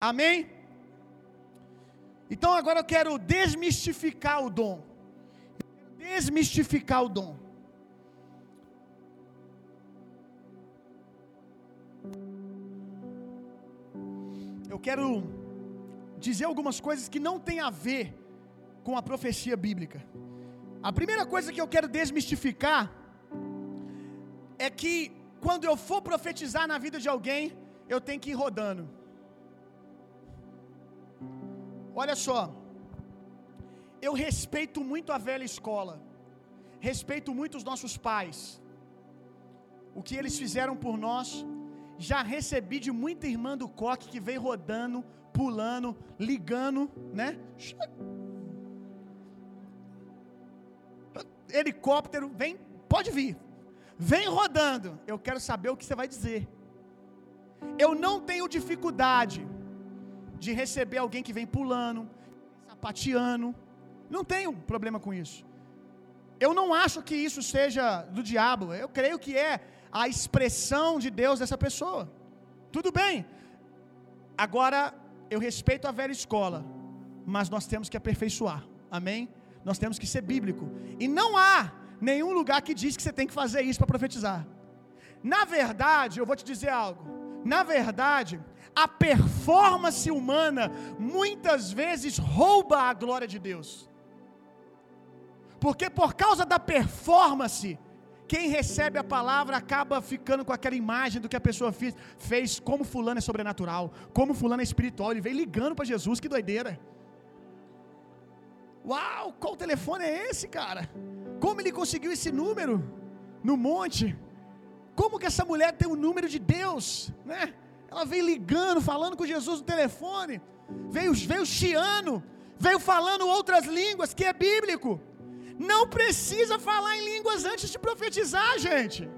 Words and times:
Amém? 0.00 0.46
Então 2.30 2.52
agora 2.52 2.80
eu 2.80 2.84
quero 2.84 3.18
desmistificar 3.18 4.44
o 4.44 4.50
dom. 4.50 4.84
Desmistificar 5.96 7.04
o 7.04 7.08
dom. 7.08 7.36
Eu 14.68 14.78
quero 14.78 15.06
dizer 16.18 16.44
algumas 16.44 16.78
coisas 16.78 17.08
que 17.08 17.18
não 17.18 17.38
tem 17.40 17.60
a 17.60 17.70
ver 17.70 18.14
com 18.84 18.96
a 18.98 19.02
profecia 19.02 19.56
bíblica. 19.56 20.04
A 20.82 20.92
primeira 20.92 21.24
coisa 21.24 21.52
que 21.52 21.60
eu 21.60 21.66
quero 21.66 21.88
desmistificar 21.88 22.92
é 24.58 24.68
que 24.68 25.10
quando 25.40 25.64
eu 25.64 25.76
for 25.76 26.02
profetizar 26.02 26.68
na 26.68 26.78
vida 26.78 26.98
de 27.00 27.08
alguém, 27.08 27.56
eu 27.88 28.00
tenho 28.00 28.20
que 28.20 28.30
ir 28.30 28.34
rodando. 28.34 28.88
Olha 32.02 32.14
só, 32.14 32.40
eu 34.06 34.12
respeito 34.12 34.80
muito 34.84 35.12
a 35.12 35.18
velha 35.28 35.44
escola, 35.44 35.94
respeito 36.78 37.34
muito 37.38 37.56
os 37.56 37.64
nossos 37.64 37.96
pais, 37.96 38.60
o 39.94 40.02
que 40.02 40.14
eles 40.14 40.38
fizeram 40.38 40.76
por 40.76 40.98
nós. 40.98 41.28
Já 42.08 42.20
recebi 42.22 42.78
de 42.78 42.92
muita 42.92 43.26
irmã 43.26 43.56
do 43.56 43.66
coque 43.66 44.10
que 44.10 44.20
veio 44.20 44.42
rodando, 44.42 45.02
pulando, 45.32 45.96
ligando, 46.18 46.90
né? 47.14 47.38
Helicóptero, 51.48 52.28
vem, 52.28 52.58
pode 52.94 53.10
vir, 53.10 53.34
vem 53.96 54.28
rodando. 54.28 55.00
Eu 55.06 55.18
quero 55.18 55.40
saber 55.40 55.70
o 55.70 55.76
que 55.78 55.86
você 55.86 55.94
vai 55.94 56.06
dizer. 56.06 56.46
Eu 57.78 57.94
não 57.94 58.20
tenho 58.20 58.46
dificuldade 58.46 59.46
de 60.44 60.52
receber 60.52 60.98
alguém 60.98 61.22
que 61.26 61.32
vem 61.38 61.46
pulando, 61.46 62.08
sapateando. 62.68 63.54
Não 64.08 64.24
tenho 64.24 64.52
problema 64.52 64.98
com 65.00 65.12
isso. 65.12 65.44
Eu 66.38 66.52
não 66.58 66.74
acho 66.74 67.02
que 67.02 67.16
isso 67.28 67.42
seja 67.42 68.02
do 68.16 68.22
diabo. 68.22 68.72
Eu 68.74 68.88
creio 68.88 69.18
que 69.18 69.36
é 69.36 69.60
a 69.90 70.06
expressão 70.14 70.98
de 70.98 71.10
Deus 71.10 71.38
dessa 71.38 71.58
pessoa. 71.66 72.02
Tudo 72.70 72.92
bem. 72.92 73.24
Agora, 74.36 74.94
eu 75.30 75.38
respeito 75.40 75.88
a 75.88 75.92
velha 76.00 76.12
escola, 76.12 76.64
mas 77.24 77.48
nós 77.48 77.66
temos 77.66 77.88
que 77.88 77.96
aperfeiçoar. 77.96 78.62
Amém? 78.90 79.28
Nós 79.64 79.78
temos 79.78 79.98
que 79.98 80.06
ser 80.06 80.20
bíblico. 80.20 80.70
E 81.00 81.08
não 81.08 81.36
há 81.36 81.72
nenhum 82.00 82.32
lugar 82.32 82.60
que 82.62 82.74
diz 82.74 82.96
que 82.96 83.02
você 83.02 83.12
tem 83.12 83.26
que 83.26 83.32
fazer 83.32 83.62
isso 83.62 83.78
para 83.80 83.86
profetizar. 83.86 84.46
Na 85.22 85.44
verdade, 85.44 86.20
eu 86.20 86.26
vou 86.26 86.36
te 86.36 86.44
dizer 86.44 86.68
algo. 86.68 87.02
Na 87.44 87.62
verdade, 87.62 88.40
a 88.76 88.86
performance 88.86 90.10
humana 90.10 90.70
muitas 90.98 91.72
vezes 91.72 92.18
rouba 92.18 92.82
a 92.82 92.92
glória 92.92 93.26
de 93.26 93.38
Deus. 93.38 93.88
Porque 95.58 95.88
por 95.88 96.12
causa 96.14 96.44
da 96.44 96.58
performance, 96.58 97.78
quem 98.28 98.50
recebe 98.50 98.98
a 98.98 99.04
palavra 99.04 99.56
acaba 99.56 100.02
ficando 100.02 100.44
com 100.44 100.52
aquela 100.52 100.76
imagem 100.76 101.22
do 101.22 101.28
que 101.28 101.36
a 101.36 101.40
pessoa 101.40 101.72
fez, 101.72 101.94
fez 102.18 102.60
como 102.60 102.84
fulano 102.84 103.18
é 103.18 103.22
sobrenatural, 103.22 103.92
como 104.12 104.34
fulano 104.34 104.60
é 104.60 104.64
espiritual, 104.64 105.10
ele 105.10 105.22
vem 105.22 105.32
ligando 105.32 105.74
para 105.74 105.86
Jesus, 105.86 106.20
que 106.20 106.28
doideira. 106.28 106.78
Uau, 108.84 109.32
qual 109.40 109.56
telefone 109.56 110.04
é 110.04 110.28
esse, 110.28 110.46
cara? 110.46 110.88
Como 111.40 111.60
ele 111.60 111.72
conseguiu 111.72 112.12
esse 112.12 112.30
número 112.30 112.74
no 113.42 113.56
monte? 113.56 114.16
Como 114.94 115.18
que 115.18 115.26
essa 115.26 115.44
mulher 115.44 115.72
tem 115.72 115.88
o 115.88 115.96
número 115.96 116.28
de 116.28 116.38
Deus, 116.38 117.10
né? 117.24 117.54
Ela 117.96 118.04
veio 118.04 118.26
ligando, 118.26 118.80
falando 118.92 119.16
com 119.16 119.26
Jesus 119.34 119.60
no 119.60 119.66
telefone, 119.74 120.34
veio, 120.96 121.12
veio 121.14 121.46
chiando, 121.46 122.22
veio 122.64 122.78
falando 122.78 123.26
outras 123.26 123.64
línguas, 123.64 124.12
que 124.12 124.24
é 124.30 124.34
bíblico. 124.34 124.90
Não 125.58 125.82
precisa 125.88 126.58
falar 126.58 126.92
em 126.98 127.04
línguas 127.12 127.46
antes 127.52 127.70
de 127.70 127.78
profetizar, 127.86 128.58
gente. 128.58 129.08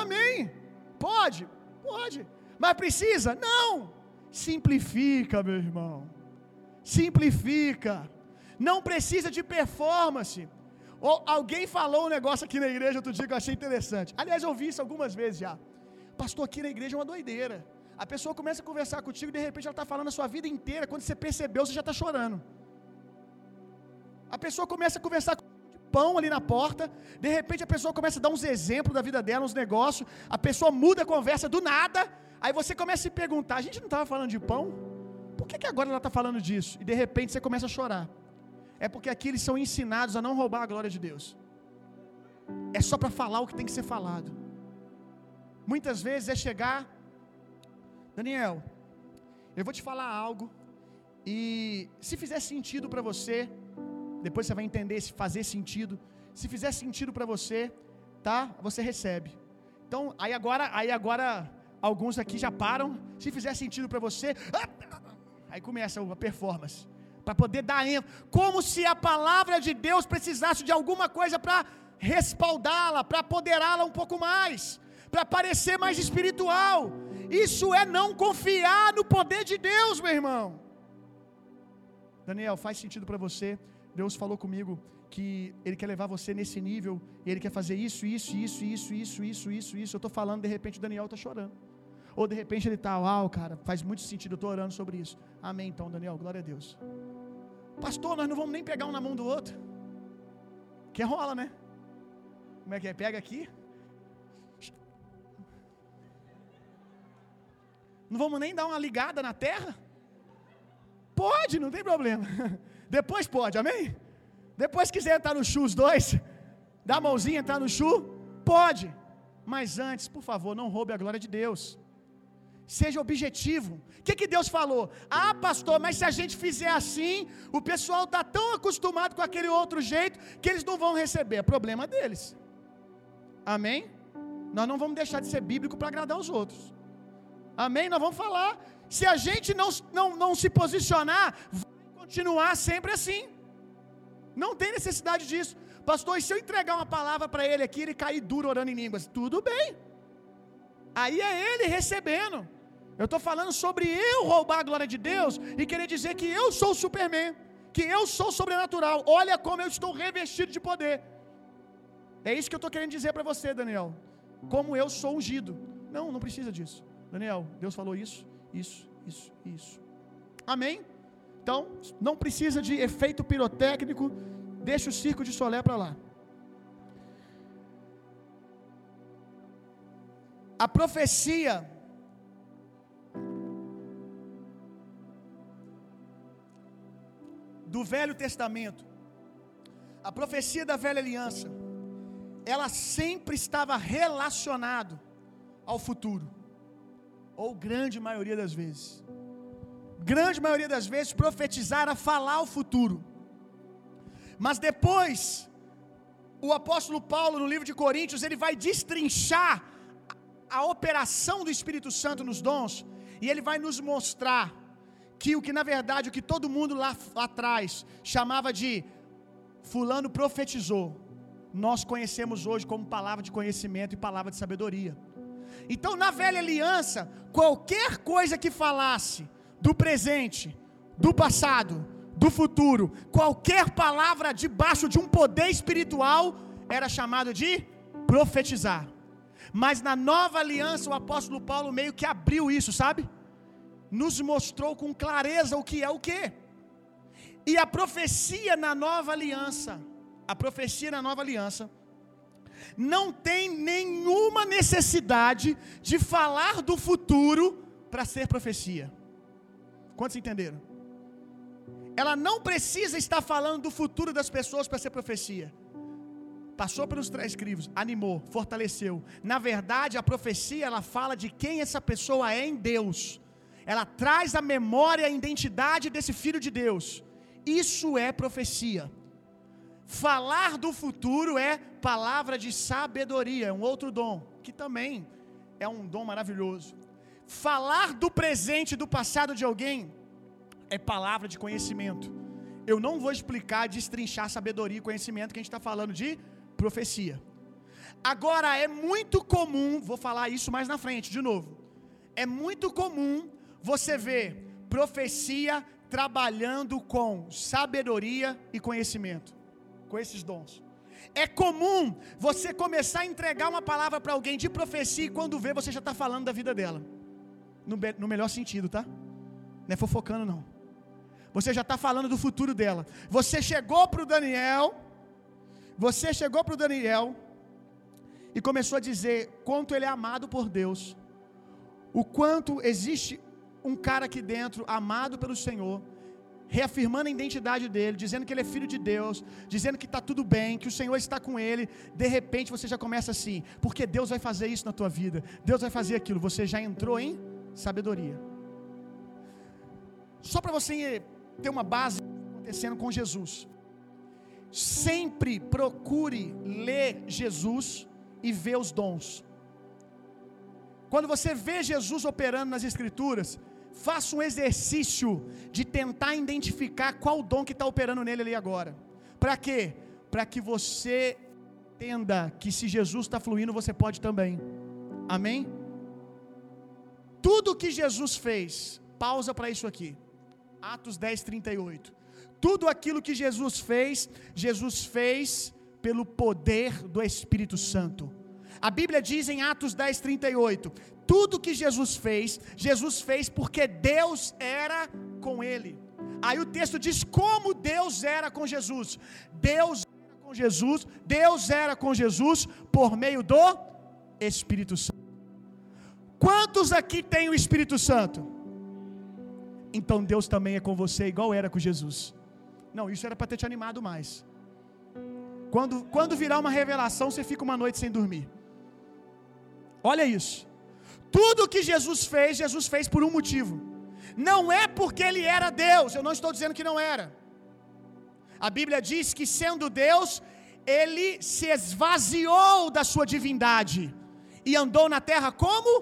Amém? 0.00 0.50
Pode, 0.98 1.48
pode. 1.82 2.26
Mas 2.58 2.74
precisa? 2.82 3.34
Não. 3.34 3.90
Simplifica, 4.30 5.42
meu 5.42 5.56
irmão. 5.56 5.96
Simplifica. 6.84 7.94
Não 8.58 8.82
precisa 8.90 9.30
de 9.30 9.42
performance. 9.42 10.46
Ou 11.00 11.16
alguém 11.24 11.66
falou 11.78 12.04
um 12.04 12.12
negócio 12.18 12.44
aqui 12.44 12.60
na 12.60 12.68
igreja 12.68 12.98
outro 12.98 13.14
dia 13.14 13.26
que 13.26 13.32
eu 13.32 13.42
achei 13.42 13.54
interessante. 13.54 14.12
Aliás, 14.14 14.42
eu 14.42 14.50
ouvi 14.50 14.68
isso 14.68 14.82
algumas 14.82 15.14
vezes 15.14 15.40
já. 15.40 15.58
Pastor, 16.18 16.44
aqui 16.44 16.60
na 16.60 16.68
igreja 16.76 16.96
é 16.96 16.98
uma 16.98 17.10
doideira. 17.14 17.58
A 17.98 18.06
pessoa 18.12 18.34
começa 18.40 18.62
a 18.62 18.66
conversar 18.70 19.00
contigo 19.02 19.30
e 19.30 19.36
de 19.38 19.42
repente 19.46 19.66
ela 19.66 19.76
está 19.78 19.84
falando 19.92 20.08
a 20.08 20.16
sua 20.18 20.28
vida 20.34 20.46
inteira. 20.56 20.86
Quando 20.86 21.02
você 21.02 21.14
percebeu, 21.26 21.66
você 21.66 21.72
já 21.78 21.84
está 21.86 21.92
chorando. 21.92 22.36
A 24.30 24.38
pessoa 24.38 24.66
começa 24.74 24.98
a 24.98 25.02
conversar 25.06 25.34
com 25.36 25.44
pão 25.96 26.16
ali 26.18 26.30
na 26.36 26.40
porta. 26.40 26.84
De 27.24 27.28
repente 27.38 27.62
a 27.64 27.66
pessoa 27.74 27.92
começa 27.98 28.18
a 28.20 28.22
dar 28.22 28.28
uns 28.36 28.44
exemplos 28.44 28.94
da 28.94 29.02
vida 29.08 29.20
dela, 29.28 29.44
uns 29.44 29.54
negócios. 29.62 30.08
A 30.36 30.38
pessoa 30.38 30.70
muda 30.70 31.02
a 31.02 31.06
conversa 31.14 31.48
do 31.48 31.60
nada. 31.60 32.00
Aí 32.40 32.52
você 32.52 32.74
começa 32.82 33.02
a 33.02 33.06
se 33.08 33.10
perguntar: 33.22 33.56
a 33.56 33.64
gente 33.66 33.80
não 33.80 33.86
estava 33.86 34.06
falando 34.06 34.30
de 34.30 34.38
pão? 34.38 34.62
Por 35.36 35.46
que, 35.48 35.58
que 35.58 35.66
agora 35.66 35.88
ela 35.88 35.98
está 35.98 36.10
falando 36.10 36.40
disso? 36.40 36.78
E 36.80 36.84
de 36.84 36.94
repente 36.94 37.32
você 37.32 37.40
começa 37.40 37.66
a 37.66 37.68
chorar. 37.76 38.08
É 38.78 38.88
porque 38.88 39.10
aqui 39.10 39.28
eles 39.28 39.42
são 39.42 39.56
ensinados 39.58 40.14
a 40.14 40.22
não 40.22 40.36
roubar 40.36 40.62
a 40.62 40.66
glória 40.66 40.90
de 40.90 40.98
Deus. 40.98 41.36
É 42.72 42.80
só 42.80 42.96
para 42.96 43.10
falar 43.10 43.40
o 43.40 43.46
que 43.46 43.54
tem 43.54 43.66
que 43.66 43.72
ser 43.72 43.82
falado. 43.82 44.30
Muitas 45.66 46.00
vezes 46.00 46.28
é 46.28 46.36
chegar, 46.46 46.86
Daniel, 48.18 48.60
eu 49.56 49.64
vou 49.64 49.72
te 49.72 49.80
falar 49.80 50.08
algo 50.22 50.50
e 51.24 51.88
se 52.00 52.16
fizer 52.16 52.40
sentido 52.40 52.88
para 52.92 53.00
você, 53.00 53.48
depois 54.24 54.44
você 54.44 54.54
vai 54.58 54.64
entender 54.64 55.00
se 55.00 55.12
fazer 55.12 55.44
sentido. 55.44 55.94
Se 56.34 56.48
fizer 56.48 56.72
sentido 56.72 57.12
para 57.12 57.24
você, 57.24 57.60
tá? 58.20 58.50
Você 58.60 58.82
recebe. 58.82 59.30
Então, 59.86 60.16
aí 60.18 60.32
agora, 60.32 60.68
aí 60.72 60.90
agora 60.90 61.48
alguns 61.80 62.18
aqui 62.18 62.36
já 62.38 62.50
param. 62.50 62.98
Se 63.20 63.30
fizer 63.30 63.54
sentido 63.54 63.88
para 63.88 64.00
você, 64.00 64.34
aí 65.48 65.60
começa 65.60 66.02
a 66.02 66.16
performance 66.16 66.88
para 67.24 67.36
poder 67.36 67.62
dar 67.62 67.86
ênfase, 67.86 68.12
como 68.32 68.60
se 68.62 68.84
a 68.84 68.96
palavra 68.96 69.60
de 69.60 69.72
Deus 69.74 70.04
precisasse 70.06 70.64
de 70.64 70.72
alguma 70.72 71.08
coisa 71.08 71.38
para 71.38 71.64
respaldá-la, 71.98 73.04
para 73.04 73.20
apoderá-la 73.20 73.84
um 73.84 73.92
pouco 74.00 74.18
mais, 74.18 74.80
para 75.08 75.24
parecer 75.24 75.78
mais 75.78 76.00
espiritual. 76.00 76.90
Isso 77.30 77.74
é 77.74 77.84
não 77.84 78.14
confiar 78.14 78.94
no 78.94 79.04
poder 79.04 79.44
de 79.44 79.58
Deus, 79.58 80.00
meu 80.00 80.12
irmão. 80.12 80.60
Daniel, 82.26 82.56
faz 82.56 82.78
sentido 82.78 83.06
para 83.06 83.16
você? 83.16 83.58
Deus 83.94 84.14
falou 84.14 84.36
comigo 84.36 84.78
que 85.10 85.54
Ele 85.64 85.76
quer 85.76 85.86
levar 85.86 86.06
você 86.06 86.34
nesse 86.34 86.60
nível, 86.60 87.00
e 87.24 87.30
Ele 87.30 87.40
quer 87.40 87.50
fazer 87.50 87.74
isso, 87.74 88.06
isso, 88.06 88.36
isso, 88.36 88.64
isso, 88.64 88.94
isso, 88.94 89.24
isso, 89.24 89.50
isso, 89.50 89.76
isso. 89.76 89.96
Eu 89.96 89.98
estou 89.98 90.10
falando, 90.10 90.42
de 90.42 90.48
repente 90.48 90.78
o 90.78 90.82
Daniel 90.82 91.06
está 91.06 91.16
chorando. 91.16 91.52
Ou 92.14 92.26
de 92.26 92.34
repente 92.34 92.66
ele 92.66 92.74
está, 92.74 92.98
uau, 92.98 93.30
cara, 93.30 93.56
faz 93.64 93.82
muito 93.82 94.02
sentido, 94.02 94.32
eu 94.32 94.36
estou 94.36 94.50
orando 94.50 94.74
sobre 94.74 94.96
isso. 94.98 95.16
Amém, 95.42 95.68
então, 95.68 95.90
Daniel, 95.90 96.18
glória 96.18 96.40
a 96.40 96.42
Deus. 96.42 96.76
Pastor, 97.80 98.16
nós 98.16 98.28
não 98.28 98.36
vamos 98.36 98.52
nem 98.52 98.64
pegar 98.64 98.86
um 98.86 98.92
na 98.92 99.00
mão 99.00 99.14
do 99.14 99.24
outro. 99.24 99.56
Que 100.92 101.02
rola, 101.02 101.34
né? 101.34 101.50
Como 102.62 102.74
é 102.74 102.80
que 102.80 102.88
é? 102.88 102.92
Pega 102.92 103.16
aqui. 103.16 103.48
Não 108.10 108.18
vamos 108.18 108.40
nem 108.40 108.54
dar 108.54 108.66
uma 108.66 108.78
ligada 108.78 109.22
na 109.22 109.32
terra? 109.32 109.72
Pode, 111.14 111.58
não 111.58 111.70
tem 111.70 111.82
problema. 111.82 112.26
Depois 112.98 113.26
pode, 113.26 113.58
amém? 113.58 113.94
Depois 114.56 114.90
quiser 114.90 115.16
entrar 115.16 115.34
no 115.34 115.44
chu 115.44 115.62
os 115.68 115.74
dois, 115.74 116.16
dar 116.84 116.96
a 116.98 117.00
mãozinha, 117.00 117.40
entrar 117.40 117.58
no 117.64 117.68
chu, 117.68 117.90
pode. 118.44 118.86
Mas 119.44 119.78
antes, 119.78 120.06
por 120.08 120.22
favor, 120.22 120.54
não 120.60 120.68
roube 120.68 120.92
a 120.92 120.96
glória 121.02 121.20
de 121.24 121.28
Deus. 121.28 121.78
Seja 122.66 123.00
objetivo. 123.00 123.74
O 123.98 124.02
que, 124.06 124.14
que 124.14 124.26
Deus 124.26 124.48
falou? 124.56 124.90
Ah, 125.10 125.34
pastor, 125.34 125.78
mas 125.80 125.96
se 125.96 126.04
a 126.04 126.10
gente 126.10 126.36
fizer 126.36 126.68
assim, 126.68 127.26
o 127.58 127.60
pessoal 127.60 128.04
está 128.04 128.22
tão 128.22 128.54
acostumado 128.54 129.14
com 129.14 129.22
aquele 129.22 129.48
outro 129.48 129.80
jeito 129.80 130.18
que 130.40 130.50
eles 130.50 130.64
não 130.64 130.76
vão 130.76 130.94
receber. 130.94 131.36
É 131.36 131.42
problema 131.42 131.86
deles. 131.86 132.36
Amém? 133.44 133.90
Nós 134.52 134.68
não 134.68 134.76
vamos 134.76 134.96
deixar 134.96 135.20
de 135.20 135.28
ser 135.28 135.40
bíblico 135.40 135.76
para 135.76 135.88
agradar 135.88 136.18
os 136.18 136.28
outros. 136.28 136.77
Amém? 137.66 137.86
Nós 137.92 138.02
vamos 138.04 138.18
falar. 138.24 138.50
Se 138.96 139.04
a 139.12 139.16
gente 139.26 139.48
não, 139.60 139.68
não, 139.98 140.06
não 140.22 140.32
se 140.42 140.48
posicionar, 140.60 141.26
vai 141.62 141.78
continuar 142.00 142.50
sempre 142.68 142.92
assim. 142.98 143.22
Não 144.42 144.52
tem 144.60 144.70
necessidade 144.78 145.24
disso. 145.32 145.54
Pastor, 145.90 146.14
e 146.18 146.22
se 146.24 146.32
eu 146.32 146.38
entregar 146.44 146.74
uma 146.80 146.88
palavra 146.98 147.26
para 147.34 147.44
ele 147.50 147.62
aqui, 147.66 147.80
ele 147.84 147.94
cair 148.04 148.22
duro 148.32 148.48
orando 148.52 148.70
em 148.72 148.78
línguas? 148.82 149.04
Tudo 149.18 149.38
bem. 149.50 149.66
Aí 151.02 151.18
é 151.30 151.32
ele 151.50 151.66
recebendo. 151.76 152.38
Eu 153.00 153.06
estou 153.08 153.20
falando 153.28 153.52
sobre 153.62 153.84
eu 154.10 154.18
roubar 154.32 154.58
a 154.60 154.66
glória 154.68 154.88
de 154.92 154.98
Deus 155.12 155.34
e 155.60 155.64
querer 155.70 155.86
dizer 155.94 156.12
que 156.20 156.28
eu 156.40 156.46
sou 156.60 156.70
o 156.72 156.80
Superman, 156.84 157.30
que 157.76 157.84
eu 157.96 158.02
sou 158.18 158.30
sobrenatural. 158.40 158.98
Olha 159.20 159.36
como 159.46 159.62
eu 159.64 159.70
estou 159.74 159.92
revestido 160.04 160.50
de 160.56 160.60
poder. 160.68 160.94
É 162.28 162.32
isso 162.38 162.48
que 162.50 162.56
eu 162.58 162.62
estou 162.62 162.72
querendo 162.74 162.96
dizer 162.98 163.12
para 163.16 163.26
você, 163.30 163.48
Daniel. 163.62 163.88
Como 164.54 164.76
eu 164.82 164.88
sou 165.00 165.12
ungido. 165.18 165.52
Não, 165.96 166.06
não 166.14 166.20
precisa 166.26 166.52
disso. 166.58 166.80
Daniel, 167.10 167.46
Deus 167.60 167.74
falou 167.74 167.94
isso, 167.96 168.26
isso, 168.52 168.88
isso, 169.06 169.32
isso. 169.44 169.80
Amém? 170.46 170.84
Então, 171.42 171.68
não 172.00 172.16
precisa 172.16 172.60
de 172.60 172.74
efeito 172.74 173.24
pirotécnico, 173.24 174.10
deixa 174.62 174.90
o 174.90 174.92
circo 174.92 175.24
de 175.24 175.32
Solé 175.32 175.62
para 175.62 175.76
lá. 175.76 175.96
A 180.58 180.66
profecia 180.66 181.70
do 187.66 187.84
Velho 187.84 188.14
Testamento, 188.14 188.84
a 190.02 190.10
profecia 190.10 190.66
da 190.66 190.76
Velha 190.76 191.00
Aliança, 191.00 191.48
ela 192.44 192.68
sempre 192.68 193.34
estava 193.36 193.76
relacionado 193.76 194.98
ao 195.64 195.78
futuro, 195.78 196.28
ou 197.42 197.48
grande 197.66 197.98
maioria 198.08 198.36
das 198.42 198.52
vezes. 198.60 198.84
Grande 200.12 200.38
maioria 200.46 200.70
das 200.74 200.86
vezes 200.94 201.18
profetizar 201.24 201.86
a 201.92 201.96
falar 202.08 202.38
o 202.44 202.50
futuro. 202.56 202.96
Mas 204.46 204.58
depois, 204.68 205.20
o 206.48 206.52
apóstolo 206.60 207.00
Paulo, 207.14 207.36
no 207.42 207.48
livro 207.52 207.66
de 207.70 207.74
Coríntios, 207.84 208.24
ele 208.26 208.38
vai 208.44 208.52
destrinchar 208.68 209.54
a 210.58 210.60
operação 210.74 211.38
do 211.46 211.54
Espírito 211.56 211.90
Santo 212.02 212.22
nos 212.28 212.40
dons, 212.48 212.74
e 213.22 213.28
ele 213.30 213.42
vai 213.48 213.58
nos 213.66 213.78
mostrar 213.92 214.46
que 215.22 215.32
o 215.36 215.42
que 215.46 215.52
na 215.58 215.64
verdade 215.74 216.08
o 216.08 216.14
que 216.16 216.24
todo 216.32 216.54
mundo 216.56 216.74
lá, 216.82 216.90
lá 217.18 217.24
atrás 217.30 217.84
chamava 218.14 218.50
de 218.60 218.72
fulano 219.72 220.08
profetizou, 220.18 220.86
nós 221.66 221.82
conhecemos 221.92 222.46
hoje 222.50 222.66
como 222.72 222.92
palavra 222.96 223.22
de 223.26 223.32
conhecimento 223.38 223.94
e 223.94 224.04
palavra 224.08 224.30
de 224.32 224.38
sabedoria. 224.42 224.94
Então, 225.68 225.96
na 225.96 226.10
velha 226.10 226.38
aliança, 226.38 227.10
qualquer 227.32 227.98
coisa 227.98 228.36
que 228.36 228.50
falasse 228.50 229.28
do 229.60 229.74
presente, 229.74 230.56
do 230.96 231.12
passado, 231.12 231.86
do 232.16 232.30
futuro, 232.30 232.92
qualquer 233.12 233.70
palavra 233.70 234.32
debaixo 234.32 234.88
de 234.88 234.98
um 234.98 235.06
poder 235.06 235.48
espiritual 235.48 236.36
era 236.68 236.88
chamado 236.88 237.32
de 237.32 237.64
profetizar. 238.06 238.86
Mas 239.52 239.80
na 239.80 239.94
nova 239.96 240.38
aliança, 240.38 240.90
o 240.90 240.94
apóstolo 240.94 241.40
Paulo 241.40 241.72
meio 241.72 241.92
que 241.92 242.04
abriu 242.04 242.50
isso, 242.50 242.72
sabe? 242.72 243.08
Nos 243.90 244.20
mostrou 244.20 244.74
com 244.76 244.92
clareza 244.92 245.56
o 245.56 245.64
que 245.64 245.82
é 245.82 245.88
o 245.88 245.98
que. 245.98 246.32
E 247.46 247.56
a 247.56 247.66
profecia 247.66 248.56
na 248.56 248.74
nova 248.74 249.12
aliança, 249.12 249.80
a 250.26 250.34
profecia 250.36 250.90
na 250.90 251.00
nova 251.00 251.22
aliança, 251.22 251.70
não 252.76 253.12
tem 253.12 253.48
nenhuma 253.48 254.44
necessidade 254.44 255.56
de 255.82 255.98
falar 255.98 256.62
do 256.62 256.76
futuro 256.76 257.64
para 257.90 258.04
ser 258.04 258.26
profecia. 258.28 258.92
Quantos 259.96 260.16
entenderam? 260.16 260.60
Ela 261.96 262.14
não 262.14 262.40
precisa 262.40 262.96
estar 262.96 263.20
falando 263.20 263.62
do 263.62 263.70
futuro 263.70 264.12
das 264.12 264.30
pessoas 264.30 264.68
para 264.68 264.78
ser 264.78 264.90
profecia. 264.90 265.52
Passou 266.56 266.86
pelos 266.86 267.08
três 267.08 267.34
crivos, 267.34 267.70
animou, 267.74 268.20
fortaleceu. 268.30 269.02
Na 269.22 269.38
verdade, 269.38 269.96
a 269.96 270.02
profecia 270.02 270.66
ela 270.66 270.82
fala 270.82 271.16
de 271.16 271.28
quem 271.30 271.60
essa 271.60 271.80
pessoa 271.80 272.32
é 272.32 272.46
em 272.46 272.56
Deus. 272.56 273.20
Ela 273.64 273.84
traz 273.84 274.34
a 274.34 274.42
memória 274.42 275.06
a 275.06 275.10
identidade 275.10 275.90
desse 275.90 276.12
filho 276.12 276.40
de 276.40 276.50
Deus. 276.50 277.02
Isso 277.44 277.98
é 277.98 278.10
profecia. 278.12 278.90
Falar 279.88 280.58
do 280.58 280.70
futuro 280.70 281.38
é 281.38 281.56
palavra 281.56 282.36
de 282.36 282.52
sabedoria, 282.52 283.46
é 283.46 283.52
um 283.52 283.62
outro 283.62 283.90
dom, 283.90 284.22
que 284.42 284.52
também 284.52 285.06
é 285.58 285.66
um 285.66 285.86
dom 285.86 286.04
maravilhoso. 286.04 286.76
Falar 287.26 287.94
do 287.94 288.10
presente 288.10 288.72
e 288.72 288.76
do 288.76 288.86
passado 288.86 289.34
de 289.34 289.46
alguém 289.46 289.90
é 290.68 290.76
palavra 290.76 291.26
de 291.26 291.38
conhecimento. 291.38 292.12
Eu 292.66 292.78
não 292.78 293.00
vou 293.00 293.10
explicar, 293.10 293.66
destrinchar 293.66 294.28
sabedoria 294.28 294.76
e 294.76 294.82
conhecimento 294.82 295.32
que 295.32 295.40
a 295.40 295.42
gente 295.42 295.48
está 295.48 295.58
falando 295.58 295.94
de 295.94 296.18
profecia. 296.54 297.18
Agora, 298.04 298.58
é 298.58 298.68
muito 298.68 299.24
comum, 299.24 299.80
vou 299.80 299.96
falar 299.96 300.28
isso 300.28 300.52
mais 300.52 300.68
na 300.68 300.76
frente, 300.76 301.10
de 301.10 301.22
novo. 301.22 301.56
É 302.14 302.26
muito 302.26 302.70
comum 302.70 303.26
você 303.62 303.96
ver 303.96 304.26
profecia 304.68 305.64
trabalhando 305.88 306.78
com 306.78 307.30
sabedoria 307.30 308.38
e 308.52 308.60
conhecimento, 308.60 309.34
com 309.88 309.98
esses 309.98 310.22
dons. 310.22 310.62
É 311.14 311.26
comum 311.26 311.96
você 312.18 312.52
começar 312.52 313.00
a 313.00 313.06
entregar 313.06 313.48
uma 313.48 313.62
palavra 313.62 314.00
para 314.00 314.12
alguém 314.12 314.36
de 314.36 314.48
profecia 314.48 315.06
e 315.06 315.10
quando 315.10 315.38
vê 315.38 315.52
você 315.54 315.70
já 315.72 315.78
está 315.78 315.94
falando 315.94 316.24
da 316.26 316.32
vida 316.32 316.54
dela, 316.54 316.82
no, 317.66 317.78
no 317.98 318.08
melhor 318.08 318.28
sentido, 318.28 318.68
tá? 318.68 318.82
Não 318.82 319.74
é 319.74 319.76
fofocando, 319.76 320.24
não. 320.24 320.44
Você 321.32 321.52
já 321.52 321.60
está 321.60 321.76
falando 321.76 322.08
do 322.08 322.16
futuro 322.16 322.54
dela. 322.54 322.86
Você 323.08 323.40
chegou 323.40 323.86
para 323.86 324.02
o 324.02 324.06
Daniel, 324.06 324.74
você 325.76 326.12
chegou 326.12 326.42
para 326.42 326.54
o 326.54 326.56
Daniel 326.56 327.14
e 328.34 328.40
começou 328.40 328.76
a 328.76 328.80
dizer 328.80 329.28
quanto 329.44 329.74
ele 329.74 329.84
é 329.84 329.88
amado 329.88 330.28
por 330.28 330.48
Deus, 330.48 330.96
o 331.92 332.04
quanto 332.04 332.60
existe 332.62 333.20
um 333.64 333.76
cara 333.76 334.06
aqui 334.06 334.22
dentro 334.22 334.64
amado 334.66 335.18
pelo 335.18 335.36
Senhor, 335.36 335.82
reafirmando 336.48 337.08
a 337.08 337.10
identidade 337.10 337.68
dele, 337.68 337.96
dizendo 337.96 338.24
que 338.26 338.32
ele 338.32 338.40
é 338.40 338.44
filho 338.44 338.66
de 338.66 338.78
Deus, 338.78 339.22
dizendo 339.48 339.78
que 339.78 339.86
está 339.86 340.00
tudo 340.00 340.24
bem, 340.24 340.58
que 340.58 340.68
o 340.68 340.70
Senhor 340.70 340.96
está 340.96 341.20
com 341.20 341.38
ele. 341.38 341.68
De 341.94 342.08
repente 342.08 342.50
você 342.50 342.66
já 342.66 342.78
começa 342.78 343.10
assim, 343.10 343.42
porque 343.60 343.86
Deus 343.86 344.08
vai 344.10 344.18
fazer 344.18 344.46
isso 344.46 344.64
na 344.64 344.72
tua 344.72 344.88
vida, 344.88 345.22
Deus 345.44 345.60
vai 345.60 345.70
fazer 345.70 345.94
aquilo. 345.94 346.18
Você 346.20 346.46
já 346.46 346.60
entrou 346.60 346.98
em 346.98 347.18
sabedoria. 347.54 348.18
Só 350.22 350.40
para 350.40 350.52
você 350.52 351.02
ter 351.42 351.50
uma 351.50 351.62
base 351.62 352.00
acontecendo 352.02 352.76
com 352.76 352.90
Jesus. 352.90 353.46
Sempre 354.50 355.38
procure 355.38 356.34
ler 356.44 357.02
Jesus 357.06 357.86
e 358.22 358.32
ver 358.32 358.56
os 358.56 358.72
dons. 358.72 359.24
Quando 360.88 361.06
você 361.06 361.34
vê 361.34 361.62
Jesus 361.62 362.04
operando 362.04 362.50
nas 362.50 362.64
Escrituras, 362.64 363.38
faça 363.78 364.16
um 364.16 364.22
exercício 364.22 365.10
de 365.52 365.64
tentar 365.64 366.14
identificar 366.14 366.94
qual 366.94 367.22
dom 367.22 367.44
que 367.44 367.52
está 367.52 367.64
operando 367.64 368.04
nele 368.04 368.22
ali 368.22 368.34
agora. 368.34 368.76
Para 369.20 369.36
quê? 369.36 369.74
Para 370.10 370.26
que 370.26 370.40
você 370.40 371.16
entenda 371.74 372.32
que 372.40 372.50
se 372.50 372.66
Jesus 372.66 373.06
está 373.06 373.20
fluindo, 373.20 373.52
você 373.52 373.72
pode 373.72 374.00
também. 374.00 374.40
Amém? 375.08 375.46
Tudo 377.22 377.54
que 377.54 377.70
Jesus 377.70 378.16
fez, 378.16 378.80
pausa 378.98 379.32
para 379.32 379.48
isso 379.48 379.66
aqui. 379.66 379.96
Atos 380.60 380.96
10, 380.96 381.22
38. 381.22 381.94
Tudo 382.40 382.68
aquilo 382.68 383.02
que 383.02 383.14
Jesus 383.14 383.58
fez, 383.60 384.08
Jesus 384.34 384.84
fez 384.84 385.54
pelo 385.80 386.04
poder 386.04 386.82
do 386.82 387.00
Espírito 387.02 387.56
Santo. 387.56 388.12
A 388.60 388.70
Bíblia 388.70 389.00
diz 389.00 389.28
em 389.28 389.42
Atos 389.42 389.74
10, 389.74 390.00
38: 390.00 390.72
tudo 391.12 391.40
que 391.44 391.54
Jesus 391.54 391.96
fez, 391.96 392.38
Jesus 392.54 393.00
fez 393.00 393.28
porque 393.38 393.66
Deus 393.66 394.34
era 394.38 394.80
com 395.26 395.42
ele. 395.42 395.72
Aí 396.20 396.38
o 396.38 396.46
texto 396.56 396.78
diz 396.86 396.98
como 397.02 397.54
Deus 397.54 398.04
era 398.04 398.30
com 398.30 398.46
Jesus. 398.54 398.98
Deus 399.32 399.78
era 399.86 400.16
com 400.24 400.34
Jesus, 400.42 400.86
Deus 401.06 401.48
era 401.48 401.74
com 401.82 401.94
Jesus 402.02 402.46
por 402.76 402.96
meio 403.04 403.22
do 403.22 403.44
Espírito 404.20 404.76
Santo. 404.76 404.98
Quantos 406.18 406.72
aqui 406.72 407.02
têm 407.02 407.28
o 407.30 407.34
Espírito 407.34 407.78
Santo? 407.78 408.20
Então 409.72 410.04
Deus 410.04 410.28
também 410.28 410.56
é 410.56 410.60
com 410.60 410.74
você, 410.84 411.06
igual 411.06 411.32
era 411.32 411.48
com 411.48 411.58
Jesus. 411.58 412.14
Não, 412.74 412.90
isso 412.90 413.06
era 413.06 413.16
para 413.16 413.26
ter 413.26 413.38
te 413.38 413.46
animado 413.46 413.80
mais. 413.80 414.26
Quando, 415.50 415.84
quando 415.84 416.14
virar 416.16 416.38
uma 416.38 416.50
revelação, 416.50 417.10
você 417.10 417.24
fica 417.24 417.42
uma 417.42 417.56
noite 417.56 417.78
sem 417.78 417.90
dormir. 417.90 418.28
Olha 419.90 420.04
isso. 420.18 420.38
Tudo 421.18 421.50
que 421.52 421.62
Jesus 421.70 422.00
fez, 422.14 422.40
Jesus 422.42 422.66
fez 422.74 422.86
por 422.94 423.02
um 423.06 423.12
motivo. 423.18 423.54
Não 424.30 424.40
é 424.60 424.64
porque 424.80 425.02
ele 425.08 425.22
era 425.38 425.48
Deus, 425.68 425.94
eu 425.94 426.02
não 426.06 426.14
estou 426.18 426.32
dizendo 426.36 426.56
que 426.58 426.68
não 426.70 426.76
era. 426.92 427.04
A 428.46 428.50
Bíblia 428.58 428.80
diz 428.90 429.06
que, 429.18 429.26
sendo 429.40 429.66
Deus, 429.86 430.10
ele 430.80 431.06
se 431.32 431.46
esvaziou 431.58 432.70
da 432.76 432.84
sua 432.92 433.06
divindade 433.14 433.82
e 434.48 434.54
andou 434.64 434.86
na 434.94 435.00
terra 435.12 435.30
como 435.44 435.72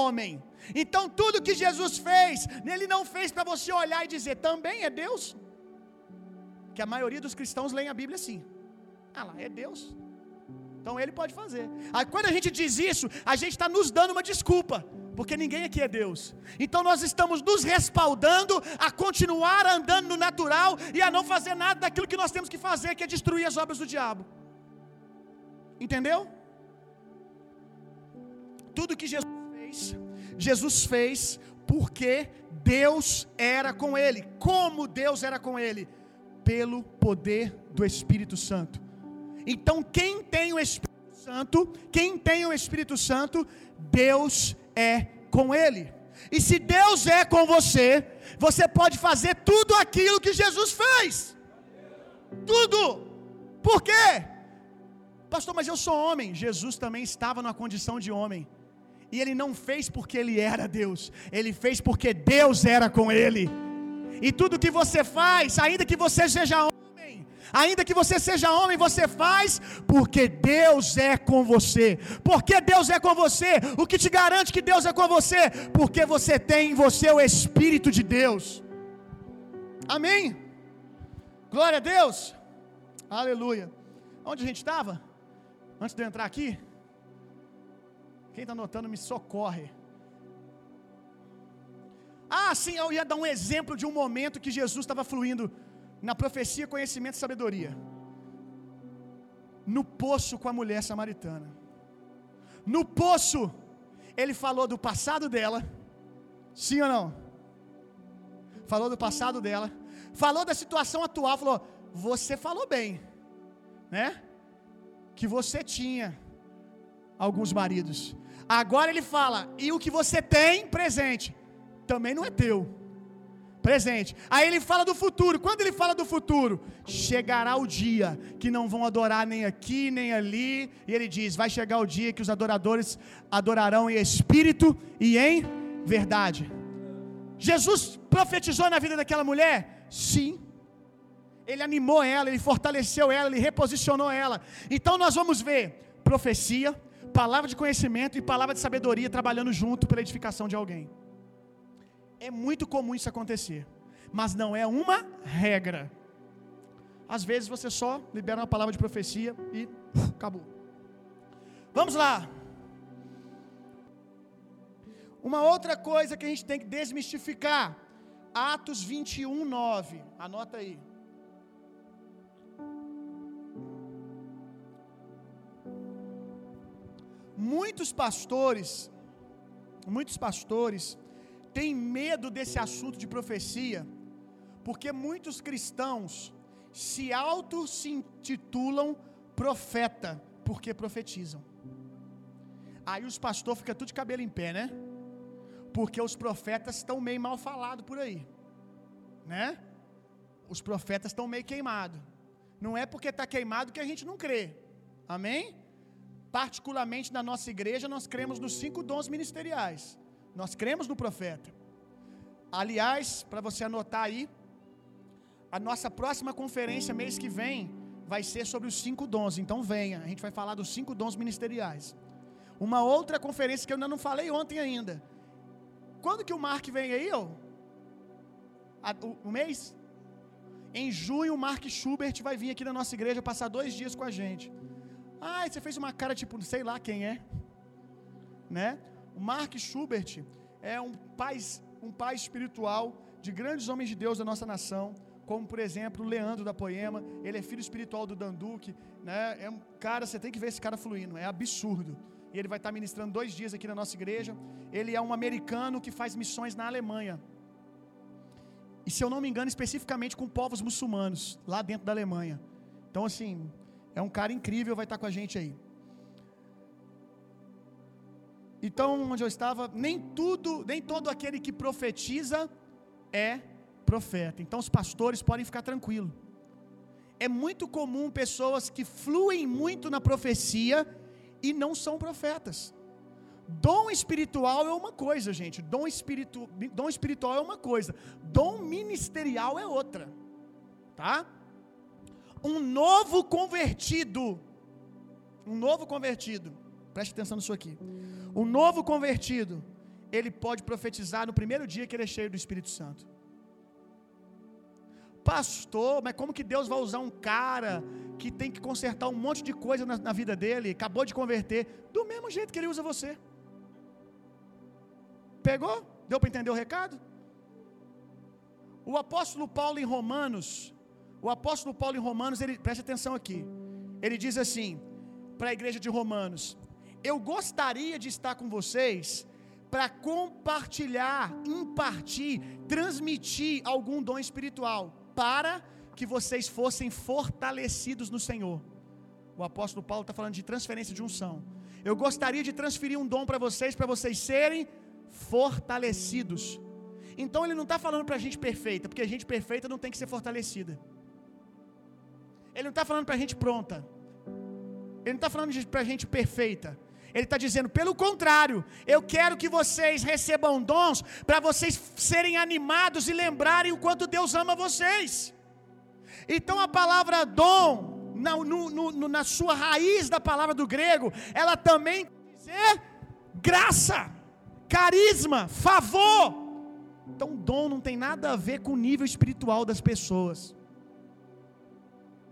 homem. 0.00 0.32
Então, 0.82 1.02
tudo 1.20 1.44
que 1.46 1.54
Jesus 1.64 1.94
fez, 2.08 2.46
ele 2.74 2.86
não 2.94 3.02
fez 3.14 3.30
para 3.36 3.44
você 3.52 3.70
olhar 3.82 4.02
e 4.04 4.12
dizer, 4.16 4.36
também 4.48 4.78
é 4.88 4.90
Deus. 5.02 5.22
Que 6.74 6.82
a 6.86 6.90
maioria 6.94 7.20
dos 7.26 7.34
cristãos 7.40 7.72
leem 7.76 7.90
a 7.92 7.98
Bíblia 8.02 8.18
assim. 8.20 8.38
Ah 9.18 9.24
lá, 9.28 9.34
é 9.46 9.48
Deus. 9.62 9.80
Então 10.84 11.00
ele 11.00 11.12
pode 11.12 11.32
fazer. 11.32 11.66
Aí 11.94 12.04
quando 12.04 12.26
a 12.26 12.32
gente 12.36 12.50
diz 12.50 12.72
isso, 12.78 13.06
a 13.24 13.34
gente 13.42 13.52
está 13.52 13.68
nos 13.70 13.90
dando 13.90 14.10
uma 14.10 14.22
desculpa, 14.22 14.84
porque 15.16 15.34
ninguém 15.34 15.62
aqui 15.64 15.80
é 15.80 15.88
Deus. 15.88 16.34
Então 16.64 16.82
nós 16.88 17.02
estamos 17.02 17.40
nos 17.40 17.64
respaldando 17.64 18.62
a 18.78 18.90
continuar 18.90 19.64
andando 19.66 20.08
no 20.08 20.18
natural 20.18 20.76
e 20.92 21.00
a 21.00 21.10
não 21.10 21.24
fazer 21.24 21.54
nada 21.54 21.80
daquilo 21.80 22.06
que 22.06 22.18
nós 22.18 22.30
temos 22.30 22.50
que 22.50 22.58
fazer, 22.58 22.94
que 22.94 23.02
é 23.02 23.06
destruir 23.06 23.46
as 23.46 23.56
obras 23.56 23.78
do 23.78 23.86
diabo. 23.86 24.26
Entendeu? 25.80 26.28
Tudo 28.74 28.94
que 28.94 29.06
Jesus 29.06 29.34
fez, 29.54 29.96
Jesus 30.36 30.84
fez 30.84 31.40
porque 31.66 32.28
Deus 32.62 33.26
era 33.38 33.72
com 33.72 33.96
ele. 33.96 34.20
Como 34.38 34.86
Deus 34.86 35.22
era 35.22 35.38
com 35.38 35.58
ele? 35.58 35.88
Pelo 36.44 36.82
poder 36.82 37.56
do 37.70 37.86
Espírito 37.86 38.36
Santo. 38.36 38.83
Então, 39.46 39.82
quem 39.82 40.22
tem 40.22 40.52
o 40.52 40.58
Espírito 40.58 41.16
Santo, 41.26 41.72
quem 41.90 42.18
tem 42.18 42.46
o 42.46 42.52
Espírito 42.52 42.96
Santo, 42.96 43.46
Deus 44.02 44.56
é 44.74 45.06
com 45.30 45.54
ele. 45.54 45.92
E 46.30 46.40
se 46.40 46.58
Deus 46.58 47.06
é 47.06 47.24
com 47.24 47.44
você, 47.46 48.06
você 48.38 48.66
pode 48.68 48.96
fazer 48.98 49.34
tudo 49.36 49.74
aquilo 49.74 50.20
que 50.20 50.32
Jesus 50.32 50.70
fez. 50.72 51.36
Tudo. 52.46 52.80
Por 53.62 53.82
quê? 53.82 54.24
Pastor, 55.28 55.54
mas 55.54 55.68
eu 55.68 55.76
sou 55.76 55.96
homem. 56.08 56.34
Jesus 56.34 56.76
também 56.84 57.02
estava 57.02 57.42
numa 57.42 57.54
condição 57.62 57.98
de 57.98 58.10
homem. 58.10 58.46
E 59.12 59.20
ele 59.20 59.34
não 59.34 59.50
fez 59.54 59.88
porque 59.88 60.16
ele 60.18 60.40
era 60.40 60.66
Deus, 60.66 61.12
ele 61.30 61.52
fez 61.52 61.80
porque 61.80 62.12
Deus 62.12 62.64
era 62.64 62.88
com 62.90 63.12
ele. 63.12 63.48
E 64.20 64.32
tudo 64.32 64.58
que 64.58 64.70
você 64.70 65.04
faz, 65.04 65.58
ainda 65.58 65.84
que 65.84 65.96
você 65.96 66.28
seja 66.28 66.62
homem, 66.64 66.83
ainda 67.52 67.84
que 67.84 67.94
você 67.94 68.18
seja 68.18 68.52
homem, 68.52 68.76
você 68.76 69.06
faz 69.06 69.60
porque 69.86 70.28
Deus 70.28 70.96
é 70.96 71.16
com 71.16 71.44
você. 71.44 71.98
Porque 72.22 72.60
Deus 72.60 72.90
é 72.90 72.98
com 72.98 73.14
você? 73.14 73.54
O 73.76 73.86
que 73.86 73.98
te 73.98 74.10
garante 74.10 74.52
que 74.52 74.62
Deus 74.62 74.86
é 74.86 74.92
com 74.92 75.08
você? 75.08 75.50
Porque 75.72 76.04
você 76.06 76.38
tem 76.38 76.72
em 76.72 76.74
você 76.74 77.10
o 77.10 77.20
Espírito 77.20 77.90
de 77.90 78.02
Deus. 78.02 78.62
Amém? 79.88 80.36
Glória 81.50 81.78
a 81.78 81.80
Deus. 81.80 82.34
Aleluia. 83.08 83.70
Onde 84.24 84.42
a 84.42 84.46
gente 84.46 84.56
estava? 84.56 85.00
Antes 85.80 85.94
de 85.94 86.02
eu 86.02 86.06
entrar 86.06 86.24
aqui? 86.24 86.58
Quem 88.32 88.42
está 88.42 88.52
anotando, 88.52 88.88
me 88.88 88.96
socorre. 88.96 89.70
Ah, 92.28 92.54
sim, 92.54 92.74
eu 92.76 92.92
ia 92.92 93.04
dar 93.04 93.16
um 93.16 93.26
exemplo 93.34 93.76
de 93.76 93.86
um 93.86 93.92
momento 93.92 94.40
que 94.44 94.50
Jesus 94.50 94.82
estava 94.82 95.04
fluindo 95.04 95.44
na 96.08 96.14
profecia, 96.14 96.66
conhecimento 96.74 97.14
e 97.14 97.22
sabedoria. 97.24 97.70
No 99.74 99.82
poço 99.82 100.38
com 100.38 100.48
a 100.48 100.52
mulher 100.52 100.82
samaritana. 100.82 101.48
No 102.74 102.84
poço, 102.84 103.50
ele 104.16 104.34
falou 104.34 104.66
do 104.72 104.78
passado 104.88 105.28
dela. 105.28 105.64
Sim 106.52 106.82
ou 106.82 106.88
não? 106.88 107.14
Falou 108.66 108.90
do 108.90 108.98
passado 109.06 109.40
dela. 109.40 109.70
Falou 110.12 110.44
da 110.44 110.54
situação 110.54 111.02
atual. 111.02 111.38
Falou: 111.38 111.66
Você 111.94 112.36
falou 112.36 112.66
bem, 112.66 113.00
né? 113.90 114.22
Que 115.16 115.26
você 115.26 115.62
tinha 115.62 116.18
alguns 117.18 117.52
maridos. 117.52 118.14
Agora 118.48 118.90
ele 118.90 119.02
fala: 119.02 119.48
e 119.58 119.72
o 119.72 119.78
que 119.78 119.90
você 119.90 120.20
tem 120.20 120.66
presente 120.66 121.34
também 121.86 122.14
não 122.14 122.24
é 122.24 122.30
teu. 122.30 122.83
Presente. 123.64 124.14
Aí 124.28 124.46
ele 124.46 124.60
fala 124.60 124.84
do 124.84 124.94
futuro. 124.94 125.40
Quando 125.40 125.62
ele 125.62 125.72
fala 125.72 125.94
do 126.00 126.04
futuro, 126.04 126.60
chegará 126.86 127.56
o 127.56 127.66
dia 127.66 128.08
que 128.38 128.50
não 128.56 128.68
vão 128.68 128.84
adorar 128.84 129.26
nem 129.26 129.46
aqui 129.50 129.90
nem 129.90 130.12
ali. 130.12 130.70
E 130.86 130.92
ele 130.94 131.08
diz: 131.08 131.34
vai 131.34 131.48
chegar 131.48 131.78
o 131.78 131.86
dia 131.86 132.12
que 132.12 132.20
os 132.20 132.28
adoradores 132.28 132.98
adorarão 133.30 133.88
em 133.88 133.96
espírito 133.96 134.76
e 135.00 135.16
em 135.16 135.46
verdade. 135.86 136.52
Jesus 137.38 137.98
profetizou 138.10 138.68
na 138.68 138.78
vida 138.78 138.96
daquela 138.98 139.24
mulher? 139.24 139.86
Sim. 139.88 140.38
Ele 141.46 141.62
animou 141.62 142.02
ela, 142.02 142.28
ele 142.28 142.38
fortaleceu 142.38 143.10
ela, 143.10 143.30
ele 143.30 143.40
reposicionou 143.40 144.10
ela. 144.10 144.42
Então 144.70 144.98
nós 144.98 145.14
vamos 145.14 145.40
ver 145.40 145.62
profecia, 146.10 146.74
palavra 147.14 147.48
de 147.48 147.56
conhecimento 147.56 148.18
e 148.18 148.20
palavra 148.20 148.54
de 148.54 148.60
sabedoria 148.60 149.08
trabalhando 149.08 149.54
junto 149.54 149.86
pela 149.86 150.02
edificação 150.02 150.46
de 150.46 150.54
alguém. 150.54 150.84
É 152.26 152.30
muito 152.30 152.66
comum 152.66 152.94
isso 152.94 153.06
acontecer, 153.06 153.66
mas 154.10 154.34
não 154.34 154.56
é 154.56 154.66
uma 154.66 154.98
regra. 155.24 155.92
Às 157.06 157.22
vezes 157.22 157.46
você 157.54 157.68
só 157.68 158.00
libera 158.14 158.40
uma 158.40 158.46
palavra 158.46 158.72
de 158.72 158.78
profecia 158.78 159.36
e 159.52 159.68
acabou. 160.16 160.40
Vamos 161.74 161.94
lá. 161.94 162.26
Uma 165.22 165.42
outra 165.42 165.76
coisa 165.76 166.16
que 166.16 166.24
a 166.24 166.28
gente 166.30 166.46
tem 166.46 166.58
que 166.58 166.64
desmistificar. 166.64 167.76
Atos 168.32 168.82
21, 168.82 169.44
9. 169.44 170.02
Anota 170.18 170.56
aí. 170.56 170.78
Muitos 177.36 177.92
pastores, 177.92 178.90
muitos 179.86 180.16
pastores 180.16 180.96
têm 181.54 181.74
medo 181.74 182.30
desse 182.36 182.58
assunto 182.58 182.96
de 183.02 183.06
profecia, 183.06 183.86
porque 184.66 184.90
muitos 184.92 185.40
cristãos 185.40 186.32
se 186.72 187.12
auto 187.12 187.66
se 187.66 187.88
intitulam 187.98 188.96
profeta 189.36 190.10
porque 190.44 190.74
profetizam. 190.74 191.42
Aí 192.84 193.04
os 193.04 193.18
pastores 193.18 193.60
ficam 193.60 193.74
tudo 193.74 193.88
de 193.88 193.94
cabelo 193.94 194.22
em 194.22 194.28
pé, 194.28 194.52
né? 194.52 194.70
Porque 195.72 196.00
os 196.08 196.14
profetas 196.14 196.76
estão 196.76 197.00
meio 197.00 197.20
mal 197.20 197.36
falados 197.38 197.84
por 197.84 197.98
aí, 197.98 198.26
né? 199.26 199.58
Os 200.48 200.60
profetas 200.60 201.10
estão 201.12 201.26
meio 201.26 201.44
queimados. 201.44 202.00
Não 202.60 202.76
é 202.76 202.84
porque 202.84 203.08
está 203.08 203.26
queimado 203.26 203.72
que 203.72 203.80
a 203.80 203.86
gente 203.90 204.04
não 204.04 204.16
crê. 204.16 204.42
Amém? 205.08 205.64
particularmente 206.38 207.12
na 207.16 207.22
nossa 207.22 207.48
igreja, 207.48 207.86
nós 207.86 208.08
cremos 208.08 208.40
nos 208.40 208.54
cinco 208.62 208.82
dons 208.82 209.06
ministeriais. 209.06 209.96
Nós 210.34 210.54
cremos 210.54 210.86
no 210.88 210.96
profeta. 210.96 211.50
Aliás, 212.50 213.22
para 213.30 213.40
você 213.40 213.64
anotar 213.64 214.04
aí, 214.04 214.28
a 215.50 215.58
nossa 215.58 215.90
próxima 215.90 216.32
conferência 216.32 216.92
mês 216.92 217.16
que 217.16 217.28
vem 217.28 217.70
vai 218.06 218.22
ser 218.22 218.44
sobre 218.46 218.68
os 218.68 218.76
cinco 218.80 219.06
dons. 219.06 219.38
Então 219.38 219.62
venha, 219.62 220.00
a 220.00 220.06
gente 220.06 220.22
vai 220.22 220.30
falar 220.30 220.54
dos 220.54 220.72
cinco 220.72 220.94
dons 220.94 221.16
ministeriais. 221.16 221.96
Uma 222.58 222.82
outra 222.82 223.18
conferência 223.18 223.66
que 223.66 223.72
eu 223.72 223.76
ainda 223.76 223.88
não 223.88 223.98
falei 223.98 224.30
ontem 224.30 224.58
ainda. 224.58 225.02
Quando 226.02 226.24
que 226.24 226.32
o 226.32 226.38
Mark 226.38 226.66
vem 226.68 226.92
aí, 226.92 227.10
ó? 227.12 227.28
O, 229.02 229.28
o 229.28 229.30
mês? 229.30 229.74
Em 230.72 230.90
junho, 230.90 231.34
o 231.34 231.38
Mark 231.38 231.64
Schubert 231.68 232.20
vai 232.22 232.36
vir 232.36 232.50
aqui 232.50 232.64
na 232.64 232.72
nossa 232.72 232.94
igreja 232.94 233.22
passar 233.22 233.48
dois 233.48 233.72
dias 233.74 233.94
com 233.94 234.04
a 234.04 234.10
gente. 234.10 234.52
Ah, 235.20 235.48
você 235.48 235.60
fez 235.60 235.76
uma 235.76 235.92
cara 235.92 236.14
tipo, 236.14 236.40
sei 236.42 236.62
lá 236.62 236.78
quem 236.78 237.06
é. 237.06 237.22
Né? 238.50 238.78
O 239.14 239.20
Mark 239.20 239.56
Schubert 239.58 240.24
é 240.60 240.80
um 240.80 240.92
pai, 240.92 241.38
um 241.82 241.92
pai 241.92 242.14
espiritual 242.14 242.84
de 243.20 243.30
grandes 243.32 243.68
homens 243.68 243.88
de 243.88 243.94
Deus 243.94 244.18
da 244.18 244.24
nossa 244.24 244.44
nação, 244.44 244.94
como 245.26 245.46
por 245.46 245.58
exemplo 245.58 246.04
o 246.04 246.08
Leandro 246.08 246.44
da 246.44 246.52
Poema, 246.52 247.02
ele 247.22 247.38
é 247.38 247.42
filho 247.42 247.60
espiritual 247.60 248.06
do 248.06 248.14
Danduque, 248.14 248.74
né? 249.02 249.42
É 249.42 249.48
um 249.48 249.58
cara, 249.78 250.04
você 250.06 250.18
tem 250.18 250.30
que 250.30 250.38
ver 250.38 250.48
esse 250.48 250.60
cara 250.60 250.76
fluindo, 250.76 251.16
é 251.16 251.24
absurdo. 251.24 251.96
E 252.32 252.38
ele 252.38 252.48
vai 252.48 252.58
estar 252.58 252.72
ministrando 252.72 253.12
dois 253.12 253.32
dias 253.32 253.54
aqui 253.54 253.66
na 253.68 253.74
nossa 253.74 253.94
igreja. 253.94 254.36
Ele 254.72 254.94
é 254.94 255.00
um 255.00 255.12
americano 255.12 255.80
que 255.80 255.92
faz 255.92 256.16
missões 256.16 256.56
na 256.56 256.66
Alemanha. 256.66 257.20
E 258.84 258.90
se 258.90 259.02
eu 259.02 259.08
não 259.08 259.20
me 259.20 259.28
engano, 259.28 259.48
especificamente 259.48 260.16
com 260.16 260.28
povos 260.28 260.60
muçulmanos, 260.60 261.38
lá 261.46 261.62
dentro 261.62 261.86
da 261.86 261.92
Alemanha. 261.92 262.40
Então, 262.90 263.04
assim, 263.04 263.50
é 263.94 264.02
um 264.02 264.08
cara 264.08 264.32
incrível, 264.32 264.74
vai 264.74 264.84
estar 264.84 264.98
com 264.98 265.06
a 265.06 265.10
gente 265.10 265.38
aí. 265.38 265.56
Então, 268.66 268.88
onde 269.12 269.22
eu 269.22 269.28
estava, 269.34 269.62
nem 269.74 269.96
tudo, 270.18 270.50
nem 270.66 270.80
todo 270.92 271.10
aquele 271.14 271.38
que 271.38 271.52
profetiza 271.52 272.38
é 273.12 273.40
profeta. 273.90 274.40
Então, 274.44 274.58
os 274.58 274.70
pastores 274.78 275.20
podem 275.30 275.44
ficar 275.44 275.62
tranquilos. 275.70 276.10
É 277.20 277.28
muito 277.28 277.68
comum 277.68 278.10
pessoas 278.22 278.70
que 278.70 278.84
fluem 279.02 279.46
muito 279.46 279.90
na 279.94 280.00
profecia 280.00 280.78
e 281.42 281.52
não 281.52 281.72
são 281.74 281.98
profetas. 281.98 282.74
Dom 283.46 283.90
espiritual 283.90 284.66
é 284.66 284.72
uma 284.72 284.92
coisa, 285.06 285.32
gente. 285.40 285.60
Dom, 285.60 285.86
espiritu, 285.86 286.48
dom 286.72 286.88
espiritual 286.88 287.34
é 287.36 287.40
uma 287.40 287.58
coisa. 287.58 287.94
Dom 288.38 288.52
ministerial 288.76 289.58
é 289.58 289.66
outra. 289.66 290.08
Tá? 290.96 291.26
um 292.44 292.60
novo 292.60 293.24
convertido, 293.24 294.38
um 295.46 295.56
novo 295.56 295.86
convertido, 295.86 296.52
preste 296.92 297.12
atenção 297.12 297.38
nisso 297.38 297.54
aqui. 297.54 297.78
Um 298.34 298.44
novo 298.44 298.82
convertido, 298.82 299.62
ele 300.10 300.30
pode 300.30 300.62
profetizar 300.70 301.26
no 301.26 301.34
primeiro 301.40 301.66
dia 301.66 301.86
que 301.86 301.94
ele 301.96 302.02
é 302.02 302.12
cheio 302.16 302.30
do 302.30 302.36
Espírito 302.36 302.70
Santo. 302.78 303.06
Pastor, 305.32 306.02
mas 306.04 306.14
como 306.20 306.34
que 306.36 306.44
Deus 306.44 306.66
vai 306.68 306.78
usar 306.78 306.98
um 306.98 307.10
cara 307.10 307.82
que 308.18 308.30
tem 308.30 308.50
que 308.54 308.60
consertar 308.60 309.08
um 309.08 309.18
monte 309.26 309.42
de 309.42 309.54
coisa 309.54 309.86
na, 309.86 309.96
na 309.96 310.12
vida 310.12 310.34
dele, 310.36 310.70
acabou 310.70 311.04
de 311.04 311.14
converter, 311.14 311.88
do 311.92 312.04
mesmo 312.04 312.28
jeito 312.30 312.52
que 312.52 312.58
ele 312.58 312.72
usa 312.74 312.82
você? 312.82 313.16
Pegou? 315.42 315.76
Deu 316.08 316.20
para 316.20 316.28
entender 316.28 316.50
o 316.50 316.60
recado? 316.62 317.00
O 318.84 318.96
apóstolo 318.98 319.46
Paulo 319.48 319.78
em 319.78 319.84
Romanos, 319.94 320.74
o 321.22 321.30
apóstolo 321.30 321.74
Paulo 321.74 321.96
em 321.96 322.00
Romanos, 322.00 322.40
ele 322.42 322.58
preste 322.58 322.82
atenção 322.82 323.14
aqui. 323.14 323.44
Ele 324.02 324.18
diz 324.18 324.36
assim 324.36 324.78
para 325.38 325.48
a 325.50 325.52
igreja 325.58 325.80
de 325.80 325.88
Romanos: 325.88 326.44
Eu 327.04 327.18
gostaria 327.18 327.98
de 327.98 328.08
estar 328.08 328.34
com 328.34 328.48
vocês 328.48 329.26
para 329.70 329.88
compartilhar, 329.88 331.32
impartir, 331.44 332.40
transmitir 332.66 333.60
algum 333.64 334.02
dom 334.02 334.18
espiritual, 334.18 334.82
para 335.14 335.62
que 335.94 336.06
vocês 336.06 336.48
fossem 336.48 336.88
fortalecidos 336.90 338.08
no 338.08 338.18
Senhor. 338.18 338.60
O 339.36 339.44
apóstolo 339.44 339.82
Paulo 339.82 340.02
está 340.02 340.14
falando 340.14 340.34
de 340.34 340.42
transferência 340.42 340.94
de 340.94 341.02
unção. 341.02 341.42
Eu 341.84 341.94
gostaria 341.94 342.42
de 342.42 342.52
transferir 342.52 342.98
um 342.98 343.06
dom 343.06 343.26
para 343.26 343.36
vocês, 343.36 343.74
para 343.74 343.86
vocês 343.86 344.18
serem 344.18 344.66
fortalecidos. 345.10 346.58
Então 347.18 347.44
ele 347.44 347.54
não 347.54 347.64
está 347.64 347.78
falando 347.78 348.04
para 348.04 348.16
a 348.16 348.18
gente 348.18 348.38
perfeita, 348.38 348.88
porque 348.88 349.02
a 349.02 349.10
gente 349.12 349.26
perfeita 349.26 349.68
não 349.68 349.78
tem 349.78 349.90
que 349.90 349.98
ser 349.98 350.06
fortalecida. 350.06 350.78
Ele 352.54 352.64
não 352.64 352.70
está 352.70 352.84
falando 352.84 353.04
para 353.04 353.16
a 353.16 353.18
gente 353.18 353.36
pronta. 353.36 353.84
Ele 355.04 355.14
não 355.14 355.16
está 355.16 355.28
falando 355.28 355.52
para 355.66 355.80
a 355.80 355.84
gente 355.84 356.06
perfeita. 356.06 356.78
Ele 357.14 357.24
está 357.24 357.38
dizendo, 357.38 357.68
pelo 357.68 357.94
contrário, 357.94 358.64
eu 358.86 359.00
quero 359.00 359.36
que 359.36 359.48
vocês 359.48 360.02
recebam 360.02 360.60
dons 360.60 361.00
para 361.24 361.38
vocês 361.38 361.80
serem 361.94 362.36
animados 362.36 363.08
e 363.08 363.12
lembrarem 363.12 363.70
o 363.70 363.78
quanto 363.78 364.08
Deus 364.08 364.34
ama 364.34 364.56
vocês. 364.56 365.32
Então 366.28 366.58
a 366.58 366.66
palavra 366.66 367.24
dom, 367.24 368.12
na, 368.16 368.36
no, 368.36 368.68
no, 368.68 369.08
na 369.08 369.22
sua 369.22 369.54
raiz 369.54 370.08
da 370.08 370.18
palavra 370.18 370.54
do 370.54 370.66
grego, 370.66 371.12
ela 371.32 371.56
também 371.56 372.06
quer 372.06 372.36
dizer 372.36 372.82
graça, 373.36 374.10
carisma, 374.68 375.46
favor. 375.46 376.34
Então 377.06 377.36
dom 377.36 377.68
não 377.68 377.80
tem 377.80 377.96
nada 377.96 378.32
a 378.32 378.36
ver 378.36 378.58
com 378.58 378.72
o 378.72 378.76
nível 378.76 379.04
espiritual 379.04 379.64
das 379.64 379.80
pessoas. 379.80 380.52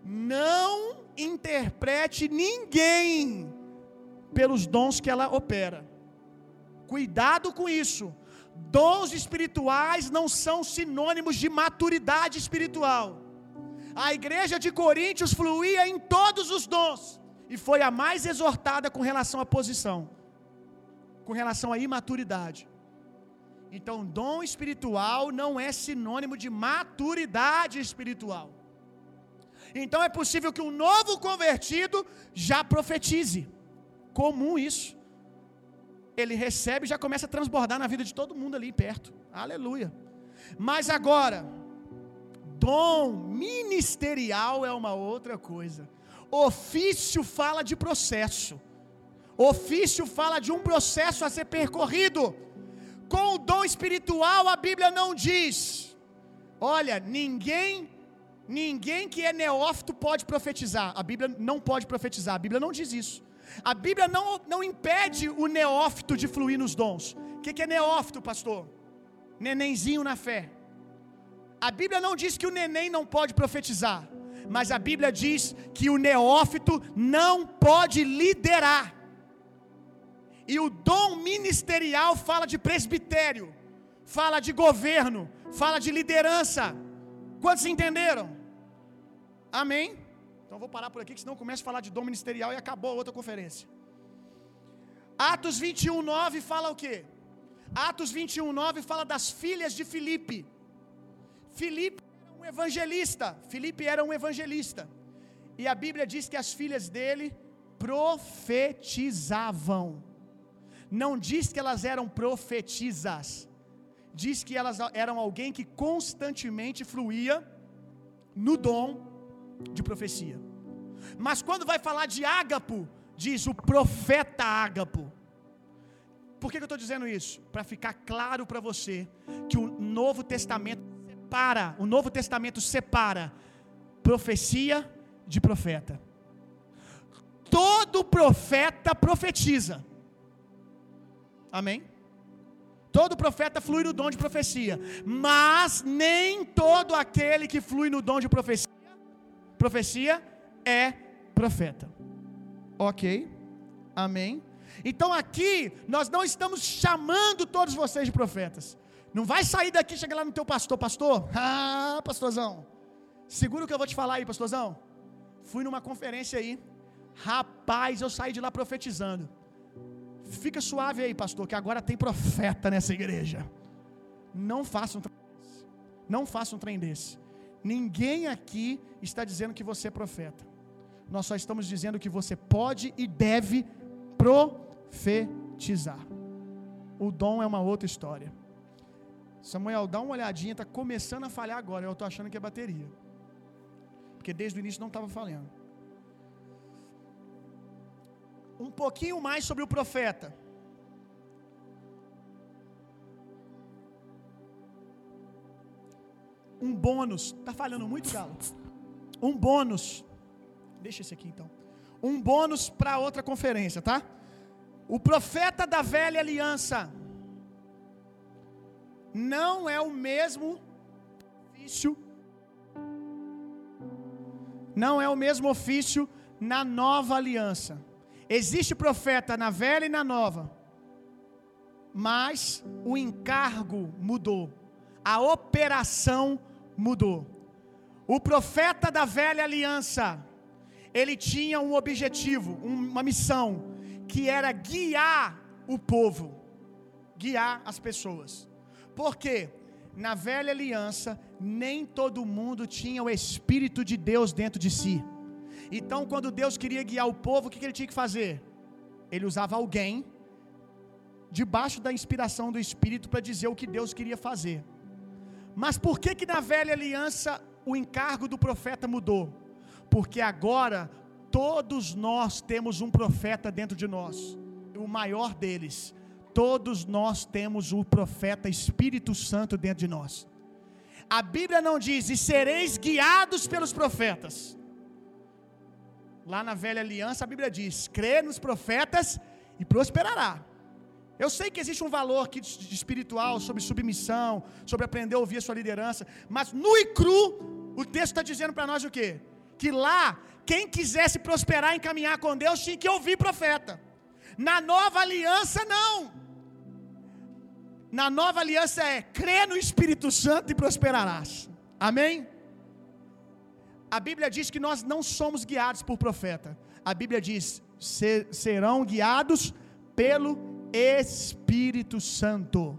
Não 0.04 0.96
interprete 1.16 2.28
ninguém 2.28 3.51
pelos 4.38 4.66
dons 4.66 5.00
que 5.00 5.10
ela 5.14 5.28
opera. 5.40 5.80
Cuidado 6.86 7.52
com 7.52 7.68
isso. 7.68 8.06
Dons 8.78 9.12
espirituais 9.20 10.10
não 10.10 10.26
são 10.28 10.58
sinônimos 10.62 11.36
de 11.36 11.48
maturidade 11.48 12.38
espiritual. 12.38 13.06
A 13.94 14.12
igreja 14.18 14.58
de 14.58 14.70
Coríntios 14.70 15.32
fluía 15.40 15.86
em 15.86 15.98
todos 15.98 16.50
os 16.50 16.66
dons 16.66 17.20
e 17.48 17.56
foi 17.56 17.80
a 17.82 17.90
mais 17.90 18.24
exortada 18.32 18.90
com 18.90 19.02
relação 19.10 19.40
à 19.40 19.46
posição, 19.46 19.98
com 21.26 21.32
relação 21.32 21.72
à 21.72 21.78
imaturidade. 21.78 22.62
Então, 23.70 24.04
dom 24.04 24.42
espiritual 24.42 25.30
não 25.40 25.58
é 25.58 25.70
sinônimo 25.72 26.36
de 26.36 26.48
maturidade 26.50 27.78
espiritual. 27.80 28.50
Então, 29.74 30.02
é 30.02 30.08
possível 30.08 30.52
que 30.52 30.60
um 30.60 30.70
novo 30.70 31.18
convertido 31.18 32.06
já 32.34 32.62
profetize. 32.62 33.42
Comum 34.12 34.58
isso. 34.58 34.96
Ele 36.16 36.34
recebe 36.34 36.84
e 36.84 36.88
já 36.88 36.98
começa 36.98 37.26
a 37.26 37.28
transbordar 37.28 37.78
na 37.78 37.86
vida 37.86 38.04
de 38.04 38.14
todo 38.14 38.34
mundo 38.34 38.56
ali 38.56 38.70
perto. 38.72 39.12
Aleluia. 39.32 39.92
Mas 40.58 40.90
agora, 40.90 41.46
dom 42.58 43.12
ministerial 43.12 44.64
é 44.64 44.72
uma 44.72 44.94
outra 44.94 45.38
coisa. 45.38 45.88
Ofício 46.30 47.22
fala 47.22 47.62
de 47.62 47.74
processo. 47.76 48.60
Ofício 49.36 50.04
fala 50.06 50.38
de 50.38 50.52
um 50.52 50.58
processo 50.58 51.24
a 51.24 51.30
ser 51.30 51.46
percorrido. 51.46 52.34
Com 53.08 53.34
o 53.34 53.38
dom 53.38 53.64
espiritual, 53.64 54.48
a 54.48 54.56
Bíblia 54.56 54.90
não 54.90 55.14
diz: 55.14 55.96
olha, 56.60 56.98
ninguém 57.00 57.90
ninguém 58.48 59.08
que 59.08 59.22
é 59.22 59.32
neófito 59.32 59.92
pode 59.94 60.24
profetizar. 60.24 60.92
A 60.94 61.02
Bíblia 61.02 61.34
não 61.50 61.58
pode 61.60 61.86
profetizar. 61.86 62.34
A 62.34 62.38
Bíblia 62.38 62.60
não 62.60 62.72
diz 62.72 62.92
isso. 62.92 63.22
A 63.64 63.74
Bíblia 63.74 64.08
não, 64.08 64.40
não 64.46 64.62
impede 64.62 65.28
o 65.28 65.46
neófito 65.46 66.16
de 66.16 66.26
fluir 66.26 66.58
nos 66.58 66.74
dons. 66.74 67.16
O 67.36 67.40
que, 67.40 67.52
que 67.52 67.62
é 67.62 67.66
neófito, 67.66 68.22
pastor? 68.22 68.66
Nenenzinho 69.38 70.04
na 70.04 70.16
fé. 70.16 70.50
A 71.60 71.70
Bíblia 71.70 72.00
não 72.00 72.14
diz 72.16 72.36
que 72.36 72.46
o 72.46 72.50
neném 72.50 72.90
não 72.90 73.04
pode 73.06 73.34
profetizar, 73.34 74.08
mas 74.48 74.70
a 74.70 74.78
Bíblia 74.78 75.12
diz 75.12 75.54
que 75.74 75.88
o 75.88 75.96
neófito 75.96 76.82
não 76.96 77.46
pode 77.46 78.02
liderar. 78.02 78.94
E 80.46 80.58
o 80.58 80.68
dom 80.68 81.16
ministerial 81.16 82.16
fala 82.16 82.46
de 82.46 82.58
presbitério, 82.58 83.54
fala 84.04 84.40
de 84.40 84.52
governo, 84.52 85.30
fala 85.52 85.78
de 85.78 85.90
liderança. 85.92 86.74
Quantos 87.40 87.64
entenderam? 87.64 88.36
Amém? 89.52 90.01
Então 90.52 90.64
vou 90.64 90.72
parar 90.74 90.88
por 90.94 91.00
aqui, 91.02 91.14
que 91.16 91.22
senão 91.22 91.34
eu 91.34 91.42
começo 91.42 91.62
a 91.62 91.66
falar 91.68 91.82
de 91.84 91.90
dom 91.96 92.04
ministerial 92.08 92.50
e 92.52 92.56
acabou 92.62 92.90
a 92.90 92.96
outra 93.00 93.12
conferência. 93.18 93.64
Atos 95.26 95.56
21, 95.62 96.02
9 96.02 96.42
fala 96.48 96.68
o 96.72 96.76
quê? 96.82 96.96
Atos 97.74 98.10
21, 98.16 98.48
9 98.52 98.82
fala 98.90 99.04
das 99.12 99.24
filhas 99.42 99.72
de 99.78 99.84
Filipe. 99.92 100.38
Filipe 101.60 102.00
era 102.02 102.34
um 102.40 102.44
evangelista. 102.52 103.26
Filipe 103.52 103.82
era 103.92 104.02
um 104.04 104.12
evangelista. 104.18 104.82
E 105.56 105.64
a 105.72 105.74
Bíblia 105.84 106.06
diz 106.14 106.24
que 106.28 106.38
as 106.42 106.50
filhas 106.60 106.84
dele 106.96 107.28
profetizavam. 107.86 109.86
Não 111.02 111.12
diz 111.30 111.44
que 111.50 111.60
elas 111.64 111.82
eram 111.92 112.06
profetizas. 112.22 113.28
Diz 114.22 114.36
que 114.44 114.54
elas 114.62 114.76
eram 115.04 115.16
alguém 115.18 115.50
que 115.50 115.66
constantemente 115.86 116.84
fluía 116.92 117.36
no 118.36 118.56
dom 118.68 118.86
de 119.72 119.82
profecia. 119.82 120.38
Mas 121.18 121.42
quando 121.42 121.66
vai 121.66 121.78
falar 121.78 122.06
de 122.06 122.24
Ágapo, 122.24 122.88
diz 123.16 123.46
o 123.46 123.54
profeta 123.54 124.44
Ágapo. 124.44 125.12
Por 126.40 126.50
que, 126.50 126.58
que 126.58 126.64
eu 126.64 126.66
estou 126.66 126.78
dizendo 126.78 127.06
isso? 127.06 127.40
Para 127.52 127.62
ficar 127.62 127.94
claro 127.94 128.44
para 128.44 128.60
você 128.60 129.08
que 129.48 129.56
o 129.56 129.68
Novo 129.80 130.24
Testamento 130.24 130.82
separa, 131.08 131.76
o 131.78 131.86
Novo 131.86 132.10
Testamento 132.10 132.60
separa 132.60 133.32
profecia 134.02 134.90
de 135.26 135.40
profeta. 135.40 136.00
Todo 137.48 138.02
profeta 138.02 138.94
profetiza. 138.94 139.84
Amém? 141.50 141.84
Todo 142.90 143.16
profeta 143.16 143.60
flui 143.60 143.84
no 143.84 143.92
dom 143.92 144.10
de 144.10 144.18
profecia, 144.18 144.78
mas 145.04 145.82
nem 145.82 146.44
todo 146.44 146.94
aquele 146.94 147.46
que 147.46 147.60
flui 147.60 147.88
no 147.88 148.02
dom 148.02 148.20
de 148.20 148.28
profecia, 148.28 148.71
profecia 149.62 150.20
é 150.64 150.92
profeta. 151.32 151.88
OK? 152.76 153.30
Amém. 153.94 154.42
Então 154.84 155.12
aqui 155.12 155.72
nós 155.86 156.08
não 156.08 156.24
estamos 156.24 156.60
chamando 156.62 157.46
todos 157.46 157.72
vocês 157.72 158.06
de 158.06 158.12
profetas. 158.12 158.76
Não 159.14 159.24
vai 159.24 159.44
sair 159.44 159.70
daqui 159.70 159.94
e 159.94 159.98
chegar 159.98 160.16
lá 160.16 160.24
no 160.24 160.32
teu 160.32 160.44
pastor, 160.44 160.76
pastor. 160.76 161.28
Ah, 161.36 162.00
pastorzão. 162.04 162.66
Segura 163.28 163.62
o 163.64 163.66
que 163.68 163.72
eu 163.72 163.78
vou 163.78 163.86
te 163.86 163.94
falar 163.94 164.14
aí, 164.14 164.26
pastorzão. 164.26 164.76
Fui 165.44 165.62
numa 165.62 165.80
conferência 165.80 166.40
aí. 166.40 166.58
Rapaz, 167.14 168.00
eu 168.00 168.10
saí 168.10 168.32
de 168.32 168.40
lá 168.40 168.50
profetizando. 168.50 169.28
Fica 170.24 170.60
suave 170.60 171.04
aí, 171.04 171.14
pastor, 171.14 171.46
que 171.46 171.54
agora 171.54 171.80
tem 171.80 171.96
profeta 171.96 172.68
nessa 172.68 172.92
igreja. 172.92 173.48
Não 174.34 174.64
faça 174.64 174.98
um 174.98 175.00
trem 175.00 175.16
desse. 175.38 175.64
Não 176.08 176.26
faça 176.26 176.56
um 176.56 176.58
trem 176.58 176.78
desse. 176.80 177.21
Ninguém 177.62 178.26
aqui 178.26 178.80
está 179.00 179.24
dizendo 179.24 179.54
que 179.54 179.62
você 179.62 179.88
é 179.88 179.90
profeta. 179.90 180.44
Nós 181.10 181.26
só 181.26 181.36
estamos 181.36 181.66
dizendo 181.66 181.98
que 181.98 182.08
você 182.08 182.34
pode 182.34 182.92
e 182.96 183.06
deve 183.06 183.66
profetizar. 184.16 186.00
O 186.98 187.10
dom 187.10 187.42
é 187.42 187.46
uma 187.46 187.60
outra 187.60 187.86
história. 187.86 188.32
Samuel, 189.42 189.86
dá 189.86 190.00
uma 190.00 190.12
olhadinha, 190.12 190.52
está 190.52 190.64
começando 190.64 191.24
a 191.24 191.28
falhar 191.28 191.58
agora. 191.58 191.84
Eu 191.84 191.92
estou 191.92 192.06
achando 192.06 192.30
que 192.30 192.36
é 192.36 192.40
bateria. 192.40 192.88
Porque 194.16 194.32
desde 194.32 194.58
o 194.58 194.60
início 194.60 194.80
não 194.80 194.86
estava 194.86 195.08
falhando. 195.08 195.50
Um 198.58 198.70
pouquinho 198.70 199.20
mais 199.20 199.44
sobre 199.44 199.64
o 199.64 199.66
profeta. 199.66 200.32
Um 206.62 206.72
bônus. 206.72 207.34
Está 207.40 207.52
falhando 207.52 207.88
muito, 207.88 208.12
Galo? 208.12 208.36
Um 209.20 209.36
bônus. 209.36 210.04
Deixa 210.80 211.02
esse 211.02 211.12
aqui 211.12 211.26
então. 211.26 211.50
Um 212.00 212.20
bônus 212.20 212.70
para 212.70 212.98
outra 212.98 213.22
conferência, 213.22 213.82
tá? 213.82 214.00
O 214.88 215.00
profeta 215.00 215.66
da 215.66 215.82
velha 215.82 216.20
aliança 216.20 216.92
não 219.12 219.68
é 219.68 219.80
o 219.80 219.90
mesmo 219.90 220.60
ofício. 221.50 221.96
Não 224.74 225.02
é 225.02 225.08
o 225.08 225.16
mesmo 225.16 225.48
ofício 225.48 226.08
na 226.40 226.64
nova 226.64 227.16
aliança. 227.16 227.84
Existe 228.28 228.74
profeta 228.74 229.36
na 229.36 229.50
velha 229.50 229.86
e 229.86 229.88
na 229.88 230.04
nova. 230.04 230.50
Mas 231.92 232.64
o 232.84 232.96
encargo 232.96 233.92
mudou. 233.98 234.50
A 235.04 235.20
operação 235.20 236.28
mudou. 236.30 236.51
O 238.06 238.20
profeta 238.20 238.90
da 238.90 239.04
velha 239.04 239.44
aliança, 239.44 240.24
ele 240.92 241.16
tinha 241.16 241.60
um 241.60 241.74
objetivo, 241.74 242.54
uma 242.62 243.02
missão, 243.02 243.76
que 244.08 244.28
era 244.28 244.50
guiar 244.52 245.40
o 245.66 245.78
povo. 245.78 246.40
guiar 247.16 247.62
as 247.64 247.78
pessoas. 247.78 248.48
Por 248.96 249.16
quê? 249.16 249.48
Na 249.96 250.14
velha 250.14 250.50
aliança, 250.50 251.20
nem 251.38 251.86
todo 251.86 252.26
mundo 252.26 252.66
tinha 252.66 253.02
o 253.02 253.10
Espírito 253.10 253.84
de 253.84 253.96
Deus 253.96 254.32
dentro 254.32 254.58
de 254.58 254.70
si. 254.70 255.04
Então, 255.70 256.04
quando 256.06 256.30
Deus 256.30 256.56
queria 256.56 256.82
guiar 256.82 257.06
o 257.06 257.14
povo, 257.14 257.46
o 257.46 257.50
que 257.50 257.64
ele 257.64 257.72
tinha 257.72 257.86
que 257.86 257.94
fazer? 257.94 258.42
Ele 259.10 259.24
usava 259.24 259.54
alguém 259.56 260.04
debaixo 261.30 261.80
da 261.80 261.92
inspiração 261.92 262.50
do 262.50 262.58
Espírito 262.58 263.08
para 263.08 263.20
dizer 263.20 263.48
o 263.48 263.54
que 263.54 263.66
Deus 263.66 263.94
queria 263.94 264.16
fazer. 264.16 264.64
Mas 265.54 265.78
por 265.78 265.98
que 265.98 266.14
que 266.14 266.26
na 266.26 266.40
velha 266.40 266.72
aliança 266.72 267.40
o 267.64 267.76
encargo 267.76 268.26
do 268.26 268.38
profeta 268.38 268.88
mudou? 268.88 269.32
Porque 269.90 270.20
agora 270.20 270.90
todos 271.30 271.94
nós 271.94 272.40
temos 272.40 272.80
um 272.80 272.90
profeta 272.90 273.50
dentro 273.50 273.76
de 273.76 273.86
nós, 273.86 274.38
o 274.76 274.86
maior 274.86 275.34
deles. 275.34 275.94
Todos 276.34 276.84
nós 276.84 277.24
temos 277.24 277.72
o 277.72 277.84
profeta 277.84 278.48
Espírito 278.48 279.14
Santo 279.14 279.56
dentro 279.58 279.80
de 279.80 279.88
nós. 279.88 280.26
A 281.08 281.20
Bíblia 281.20 281.60
não 281.60 281.78
diz: 281.78 282.08
"E 282.08 282.16
sereis 282.16 282.78
guiados 282.78 283.46
pelos 283.46 283.72
profetas". 283.72 284.56
Lá 286.24 286.42
na 286.42 286.54
velha 286.54 286.80
aliança 286.80 287.24
a 287.24 287.26
Bíblia 287.26 287.50
diz: 287.50 287.88
"Crê 287.88 288.22
nos 288.22 288.38
profetas 288.38 289.20
e 289.58 289.64
prosperará". 289.64 290.40
Eu 291.24 291.30
sei 291.36 291.48
que 291.52 291.60
existe 291.62 291.82
um 291.86 291.92
valor 291.98 292.22
aqui 292.26 292.40
espiritual 292.78 293.34
sobre 293.46 293.60
submissão, 293.70 294.30
sobre 294.70 294.84
aprender 294.86 295.16
a 295.16 295.22
ouvir 295.24 295.38
a 295.40 295.44
sua 295.46 295.56
liderança, 295.60 296.02
mas 296.36 296.52
nu 296.62 296.72
e 296.82 296.86
cru, 296.98 297.20
o 297.80 297.84
texto 297.96 298.12
está 298.12 298.22
dizendo 298.30 298.54
para 298.56 298.66
nós 298.70 298.82
o 298.88 298.90
quê? 298.96 299.08
Que 299.60 299.70
lá, 299.84 300.02
quem 300.50 300.62
quisesse 300.76 301.18
prosperar 301.28 301.72
e 301.76 301.84
caminhar 301.88 302.16
com 302.24 302.40
Deus 302.44 302.64
tinha 302.64 302.80
que 302.82 302.92
ouvir 302.96 303.16
profeta. 303.24 303.74
Na 304.48 304.56
nova 304.72 304.98
aliança, 305.06 305.60
não. 305.76 305.94
Na 308.00 308.08
nova 308.20 308.40
aliança 308.44 308.82
é 308.82 309.00
crê 309.20 309.40
no 309.46 309.56
Espírito 309.64 310.10
Santo 310.24 310.50
e 310.52 310.60
prosperarás. 310.62 311.30
Amém? 311.88 312.14
A 313.96 314.00
Bíblia 314.08 314.30
diz 314.36 314.48
que 314.54 314.64
nós 314.66 314.82
não 314.92 315.02
somos 315.18 315.44
guiados 315.50 315.82
por 315.88 315.98
profeta. 316.06 316.50
A 316.90 316.94
Bíblia 317.00 317.20
diz: 317.20 317.44
serão 318.44 318.76
guiados 318.92 319.42
pelo 319.94 320.51
Espírito 320.72 322.00
Santo. 322.00 322.78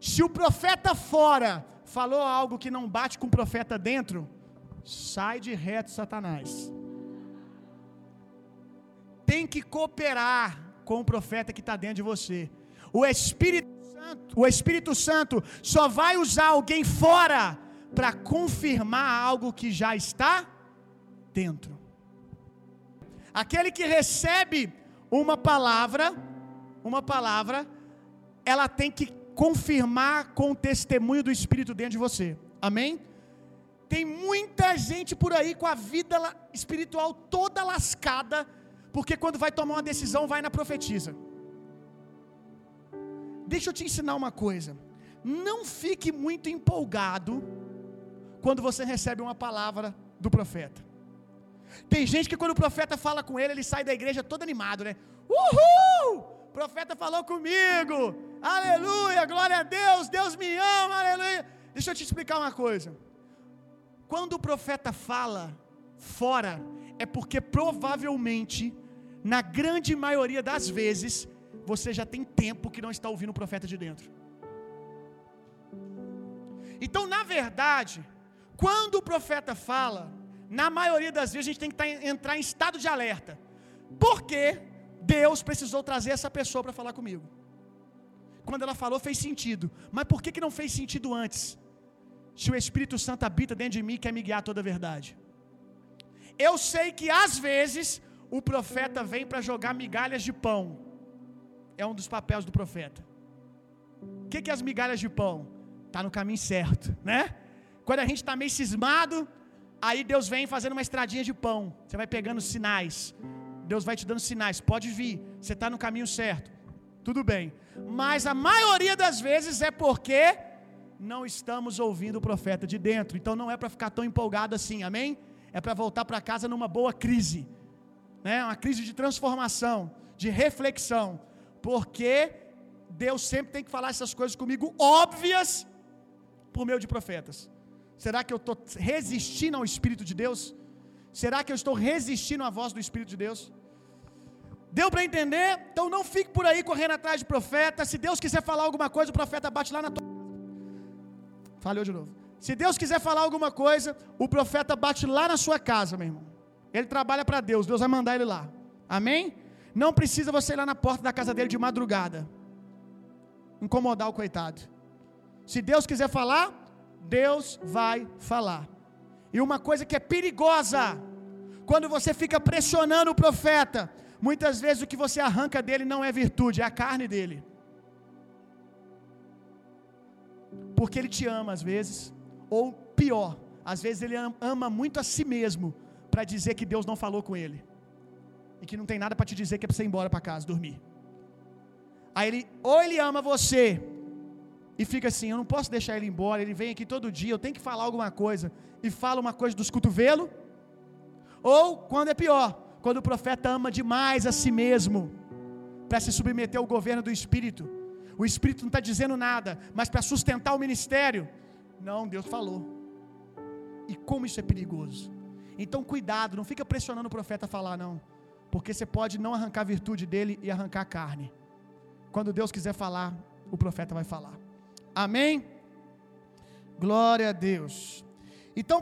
Se 0.00 0.22
o 0.22 0.28
profeta 0.28 0.94
fora 0.94 1.66
falou 1.84 2.20
algo 2.20 2.58
que 2.58 2.70
não 2.70 2.88
bate 2.88 3.18
com 3.18 3.26
o 3.26 3.30
profeta 3.30 3.78
dentro, 3.78 4.28
sai 4.84 5.40
de 5.40 5.54
reto, 5.54 5.90
Satanás. 5.90 6.72
Tem 9.24 9.46
que 9.46 9.62
cooperar 9.62 10.62
com 10.84 11.00
o 11.00 11.04
profeta 11.04 11.52
que 11.52 11.60
está 11.60 11.76
dentro 11.76 11.96
de 11.96 12.02
você. 12.02 12.50
O 12.92 13.04
Espírito 13.04 13.68
Santo, 13.92 14.40
o 14.40 14.46
Espírito 14.46 14.94
Santo 14.94 15.42
só 15.62 15.88
vai 15.88 16.16
usar 16.16 16.48
alguém 16.48 16.84
fora 16.84 17.58
para 17.94 18.12
confirmar 18.12 19.22
algo 19.22 19.52
que 19.52 19.72
já 19.72 19.96
está 19.96 20.46
dentro. 21.32 21.76
Aquele 23.34 23.70
que 23.70 23.84
recebe 23.84 24.72
uma 25.10 25.36
palavra, 25.36 26.14
uma 26.88 27.02
palavra, 27.02 27.66
ela 28.44 28.68
tem 28.68 28.90
que 28.90 29.06
confirmar 29.34 30.32
com 30.34 30.52
o 30.52 30.54
testemunho 30.54 31.22
do 31.22 31.30
Espírito 31.30 31.74
dentro 31.74 31.92
de 31.92 31.98
você. 31.98 32.36
Amém? 32.60 33.00
Tem 33.88 34.04
muita 34.04 34.76
gente 34.76 35.14
por 35.14 35.32
aí 35.32 35.54
com 35.54 35.66
a 35.66 35.74
vida 35.74 36.16
espiritual 36.52 37.12
toda 37.14 37.62
lascada, 37.62 38.46
porque 38.92 39.16
quando 39.16 39.38
vai 39.38 39.52
tomar 39.52 39.74
uma 39.74 39.82
decisão, 39.82 40.26
vai 40.26 40.40
na 40.42 40.50
profetisa. 40.50 41.14
Deixa 43.46 43.70
eu 43.70 43.72
te 43.72 43.84
ensinar 43.84 44.14
uma 44.14 44.32
coisa. 44.32 44.76
Não 45.22 45.64
fique 45.64 46.10
muito 46.10 46.48
empolgado 46.48 47.42
quando 48.40 48.62
você 48.62 48.84
recebe 48.84 49.22
uma 49.22 49.34
palavra 49.34 49.94
do 50.18 50.30
profeta. 50.30 50.84
Tem 51.88 52.06
gente 52.06 52.28
que 52.28 52.36
quando 52.36 52.52
o 52.52 52.62
profeta 52.64 52.96
fala 52.96 53.22
com 53.22 53.38
ele, 53.38 53.52
ele 53.52 53.62
sai 53.62 53.84
da 53.84 53.92
igreja 53.92 54.22
todo 54.22 54.42
animado, 54.42 54.84
né? 54.84 54.96
Uhul! 55.28 56.24
Profeta 56.56 56.96
falou 56.96 57.22
comigo. 57.22 57.96
Aleluia, 58.40 59.26
glória 59.26 59.58
a 59.58 59.62
Deus, 59.62 60.08
Deus 60.08 60.34
me 60.42 60.56
ama, 60.56 60.94
aleluia. 61.00 61.44
Deixa 61.74 61.90
eu 61.90 61.94
te 61.94 62.02
explicar 62.02 62.38
uma 62.38 62.50
coisa. 62.50 62.96
Quando 64.08 64.32
o 64.32 64.38
profeta 64.38 64.90
fala 64.90 65.54
fora, 65.98 66.58
é 66.98 67.04
porque 67.04 67.42
provavelmente, 67.42 68.74
na 69.22 69.42
grande 69.42 69.94
maioria 69.94 70.42
das 70.42 70.66
vezes, 70.66 71.28
você 71.66 71.92
já 71.92 72.06
tem 72.06 72.24
tempo 72.24 72.70
que 72.70 72.80
não 72.80 72.90
está 72.90 73.10
ouvindo 73.10 73.32
o 73.34 73.40
profeta 73.40 73.66
de 73.66 73.76
dentro. 73.76 74.10
Então, 76.80 77.06
na 77.06 77.22
verdade, 77.22 78.02
quando 78.56 78.94
o 78.94 79.02
profeta 79.02 79.54
fala, 79.54 80.10
na 80.48 80.70
maioria 80.70 81.12
das 81.12 81.34
vezes 81.34 81.48
a 81.48 81.50
gente 81.50 81.60
tem 81.60 81.70
que 81.70 81.76
tá 81.76 81.86
entrar 81.86 82.34
em 82.38 82.40
estado 82.40 82.78
de 82.78 82.88
alerta. 82.88 83.38
Porque 84.00 84.58
Deus 85.00 85.42
precisou 85.42 85.82
trazer 85.82 86.10
essa 86.10 86.30
pessoa 86.30 86.62
para 86.62 86.72
falar 86.72 86.92
comigo. 86.92 87.24
Quando 88.44 88.62
ela 88.62 88.74
falou, 88.74 88.98
fez 88.98 89.18
sentido. 89.18 89.70
Mas 89.90 90.04
por 90.04 90.22
que, 90.22 90.32
que 90.32 90.40
não 90.40 90.50
fez 90.50 90.72
sentido 90.72 91.12
antes? 91.12 91.58
Se 92.34 92.50
o 92.50 92.56
Espírito 92.56 92.98
Santo 92.98 93.24
habita 93.24 93.54
dentro 93.54 93.72
de 93.78 93.82
mim 93.82 93.94
e 93.94 93.98
quer 93.98 94.12
me 94.12 94.22
guiar 94.22 94.42
toda 94.42 94.60
a 94.60 94.62
verdade. 94.72 95.16
Eu 96.38 96.58
sei 96.58 96.92
que 96.92 97.08
às 97.10 97.38
vezes 97.38 98.00
o 98.30 98.40
profeta 98.42 99.02
vem 99.02 99.26
para 99.26 99.40
jogar 99.40 99.72
migalhas 99.74 100.22
de 100.22 100.32
pão. 100.32 100.78
É 101.78 101.84
um 101.86 101.94
dos 101.94 102.08
papéis 102.08 102.44
do 102.44 102.52
profeta. 102.52 103.04
O 104.24 104.28
que, 104.28 104.42
que 104.42 104.50
é 104.50 104.54
as 104.54 104.62
migalhas 104.62 105.00
de 105.00 105.08
pão? 105.08 105.48
Tá 105.90 106.02
no 106.02 106.10
caminho 106.10 106.38
certo, 106.38 106.96
né? 107.02 107.34
Quando 107.84 108.00
a 108.00 108.06
gente 108.06 108.18
está 108.22 108.34
meio 108.36 108.50
cismado, 108.50 109.26
aí 109.80 110.02
Deus 110.04 110.28
vem 110.28 110.46
fazendo 110.46 110.72
uma 110.72 110.82
estradinha 110.82 111.24
de 111.24 111.32
pão. 111.32 111.74
Você 111.86 111.96
vai 111.96 112.06
pegando 112.06 112.40
sinais. 112.40 113.14
Deus 113.66 113.84
vai 113.84 113.96
te 113.96 114.06
dando 114.06 114.20
sinais. 114.20 114.60
Pode 114.60 114.88
vir, 114.90 115.20
você 115.40 115.52
está 115.52 115.68
no 115.68 115.78
caminho 115.78 116.06
certo. 116.06 116.50
Tudo 117.04 117.22
bem. 117.22 117.52
Mas 118.02 118.26
a 118.26 118.34
maioria 118.34 118.96
das 118.96 119.20
vezes 119.20 119.62
é 119.62 119.70
porque 119.70 120.38
não 120.98 121.26
estamos 121.26 121.78
ouvindo 121.78 122.16
o 122.16 122.20
profeta 122.20 122.66
de 122.66 122.78
dentro. 122.78 123.16
Então 123.16 123.36
não 123.36 123.50
é 123.50 123.56
para 123.56 123.68
ficar 123.68 123.90
tão 123.90 124.04
empolgado 124.04 124.54
assim, 124.54 124.82
amém? 124.82 125.18
É 125.52 125.60
para 125.60 125.74
voltar 125.74 126.04
para 126.04 126.20
casa 126.20 126.48
numa 126.48 126.68
boa 126.68 126.92
crise, 126.92 127.46
né? 128.24 128.44
Uma 128.44 128.56
crise 128.56 128.82
de 128.82 128.92
transformação, 128.92 129.90
de 130.16 130.28
reflexão, 130.30 131.20
porque 131.62 132.32
Deus 132.90 133.22
sempre 133.22 133.52
tem 133.52 133.64
que 133.64 133.70
falar 133.70 133.90
essas 133.90 134.14
coisas 134.14 134.36
comigo 134.36 134.74
óbvias 134.78 135.66
por 136.52 136.64
meio 136.66 136.80
de 136.80 136.86
profetas. 136.86 137.50
Será 137.98 138.22
que 138.22 138.32
eu 138.32 138.36
estou 138.36 138.56
resistindo 138.76 139.56
ao 139.56 139.64
Espírito 139.64 140.04
de 140.04 140.14
Deus? 140.14 140.54
Será 141.20 141.38
que 141.42 141.50
eu 141.52 141.58
estou 141.60 141.74
resistindo 141.88 142.44
à 142.44 142.50
voz 142.58 142.70
do 142.74 142.80
Espírito 142.84 143.10
de 143.14 143.18
Deus? 143.24 143.40
Deu 144.78 144.88
para 144.90 145.02
entender? 145.08 145.48
Então 145.72 145.88
não 145.94 146.02
fique 146.04 146.30
por 146.36 146.44
aí 146.50 146.60
correndo 146.70 146.94
atrás 146.96 147.20
de 147.20 147.26
profeta. 147.30 147.86
Se 147.90 147.96
Deus 148.06 148.20
quiser 148.24 148.42
falar 148.42 148.64
alguma 148.64 148.88
coisa, 148.96 149.10
o 149.12 149.14
profeta 149.20 149.48
bate 149.56 149.72
lá 149.76 149.80
na 149.86 149.90
tua. 149.90 150.06
Falhou 151.66 151.84
de 151.88 151.92
novo. 151.98 152.10
Se 152.38 152.54
Deus 152.62 152.76
quiser 152.76 153.00
falar 153.00 153.22
alguma 153.22 153.50
coisa, 153.50 153.96
o 154.18 154.28
profeta 154.28 154.76
bate 154.76 155.06
lá 155.06 155.26
na 155.32 155.38
sua 155.38 155.58
casa, 155.58 155.96
meu 155.96 156.08
irmão. 156.08 156.24
Ele 156.70 156.86
trabalha 156.86 157.24
para 157.24 157.40
Deus, 157.40 157.64
Deus 157.66 157.80
vai 157.80 157.88
mandar 157.88 158.16
ele 158.16 158.26
lá. 158.26 158.46
Amém? 158.86 159.34
Não 159.74 159.94
precisa 159.94 160.30
você 160.30 160.52
ir 160.52 160.56
lá 160.56 160.66
na 160.66 160.74
porta 160.74 161.02
da 161.02 161.14
casa 161.14 161.32
dele 161.32 161.48
de 161.48 161.56
madrugada. 161.56 162.28
Incomodar 163.62 164.10
o 164.10 164.12
coitado. 164.12 164.60
Se 165.46 165.62
Deus 165.62 165.86
quiser 165.86 166.10
falar, 166.10 166.52
Deus 167.18 167.58
vai 167.62 168.06
falar. 168.18 168.75
E 169.36 169.40
uma 169.46 169.58
coisa 169.68 169.84
que 169.88 169.96
é 169.98 170.02
perigosa, 170.14 170.82
quando 171.70 171.86
você 171.94 172.10
fica 172.20 172.38
pressionando 172.48 173.10
o 173.10 173.18
profeta, 173.22 173.80
muitas 174.28 174.54
vezes 174.64 174.82
o 174.82 174.86
que 174.90 174.98
você 175.02 175.18
arranca 175.28 175.58
dele 175.68 175.84
não 175.92 176.00
é 176.08 176.10
virtude, 176.20 176.62
é 176.62 176.64
a 176.64 176.70
carne 176.82 177.06
dele. 177.14 177.36
Porque 180.78 180.98
ele 181.00 181.10
te 181.16 181.26
ama 181.40 181.52
às 181.56 181.62
vezes, 181.70 181.96
ou 182.48 182.72
pior, 183.00 183.30
às 183.72 183.82
vezes 183.86 184.00
ele 184.06 184.16
ama 184.52 184.70
muito 184.70 184.98
a 185.02 185.04
si 185.12 185.24
mesmo 185.36 185.68
para 186.10 186.24
dizer 186.24 186.54
que 186.54 186.64
Deus 186.74 186.86
não 186.90 186.96
falou 187.04 187.22
com 187.22 187.36
ele. 187.36 187.58
E 188.62 188.64
que 188.64 188.78
não 188.80 188.86
tem 188.90 188.98
nada 188.98 189.14
para 189.14 189.26
te 189.26 189.34
dizer 189.34 189.58
que 189.58 189.66
é 189.66 189.68
para 189.68 189.76
você 189.76 189.84
ir 189.84 189.90
embora 189.92 190.08
para 190.08 190.22
casa 190.30 190.46
dormir. 190.46 190.80
Aí 192.14 192.28
ele, 192.28 192.46
ou 192.62 192.82
ele 192.82 192.98
ama 192.98 193.20
você 193.20 193.64
e 194.78 194.84
fica 194.84 195.08
assim: 195.08 195.30
eu 195.30 195.36
não 195.36 195.44
posso 195.44 195.70
deixar 195.70 195.96
ele 195.96 196.06
embora, 196.06 196.42
ele 196.42 196.54
vem 196.54 196.70
aqui 196.70 196.84
todo 196.84 197.10
dia, 197.10 197.32
eu 197.32 197.38
tenho 197.38 197.54
que 197.54 197.60
falar 197.60 197.84
alguma 197.84 198.10
coisa, 198.10 198.52
e 198.82 198.90
fala 198.90 199.20
uma 199.20 199.32
coisa 199.32 199.56
dos 199.56 199.70
cotovelos. 199.70 200.28
Ou, 201.42 201.78
quando 201.78 202.08
é 202.08 202.14
pior, 202.14 202.52
quando 202.82 202.98
o 202.98 203.02
profeta 203.02 203.50
ama 203.50 203.70
demais 203.70 204.26
a 204.26 204.32
si 204.32 204.50
mesmo, 204.50 205.10
para 205.88 206.00
se 206.00 206.12
submeter 206.12 206.60
ao 206.60 206.66
governo 206.66 207.02
do 207.02 207.10
Espírito. 207.10 207.68
O 208.18 208.24
Espírito 208.24 208.62
não 208.62 208.68
está 208.68 208.80
dizendo 208.80 209.16
nada, 209.16 209.58
mas 209.74 209.88
para 209.88 210.02
sustentar 210.02 210.54
o 210.54 210.58
ministério. 210.58 211.28
Não, 211.80 212.08
Deus 212.08 212.26
falou. 212.26 212.64
E 213.86 213.94
como 213.94 214.26
isso 214.26 214.40
é 214.40 214.42
perigoso. 214.42 215.12
Então, 215.58 215.84
cuidado, 215.84 216.36
não 216.36 216.44
fica 216.44 216.64
pressionando 216.64 217.06
o 217.06 217.10
profeta 217.10 217.44
a 217.44 217.48
falar, 217.48 217.76
não. 217.76 218.00
Porque 218.50 218.72
você 218.72 218.86
pode 218.86 219.18
não 219.18 219.34
arrancar 219.34 219.62
a 219.62 219.64
virtude 219.64 220.06
dele 220.06 220.38
e 220.42 220.50
arrancar 220.50 220.80
a 220.80 220.84
carne. 220.84 221.32
quando 222.10 222.32
Deus 222.32 222.50
quiser 222.50 222.72
falar, 222.72 223.14
o 223.50 223.58
profeta 223.58 223.94
vai 223.94 224.02
falar. 224.02 224.45
Amém? 224.96 225.44
Glória 226.78 227.28
a 227.28 227.32
Deus. 227.32 228.02
Então 228.56 228.80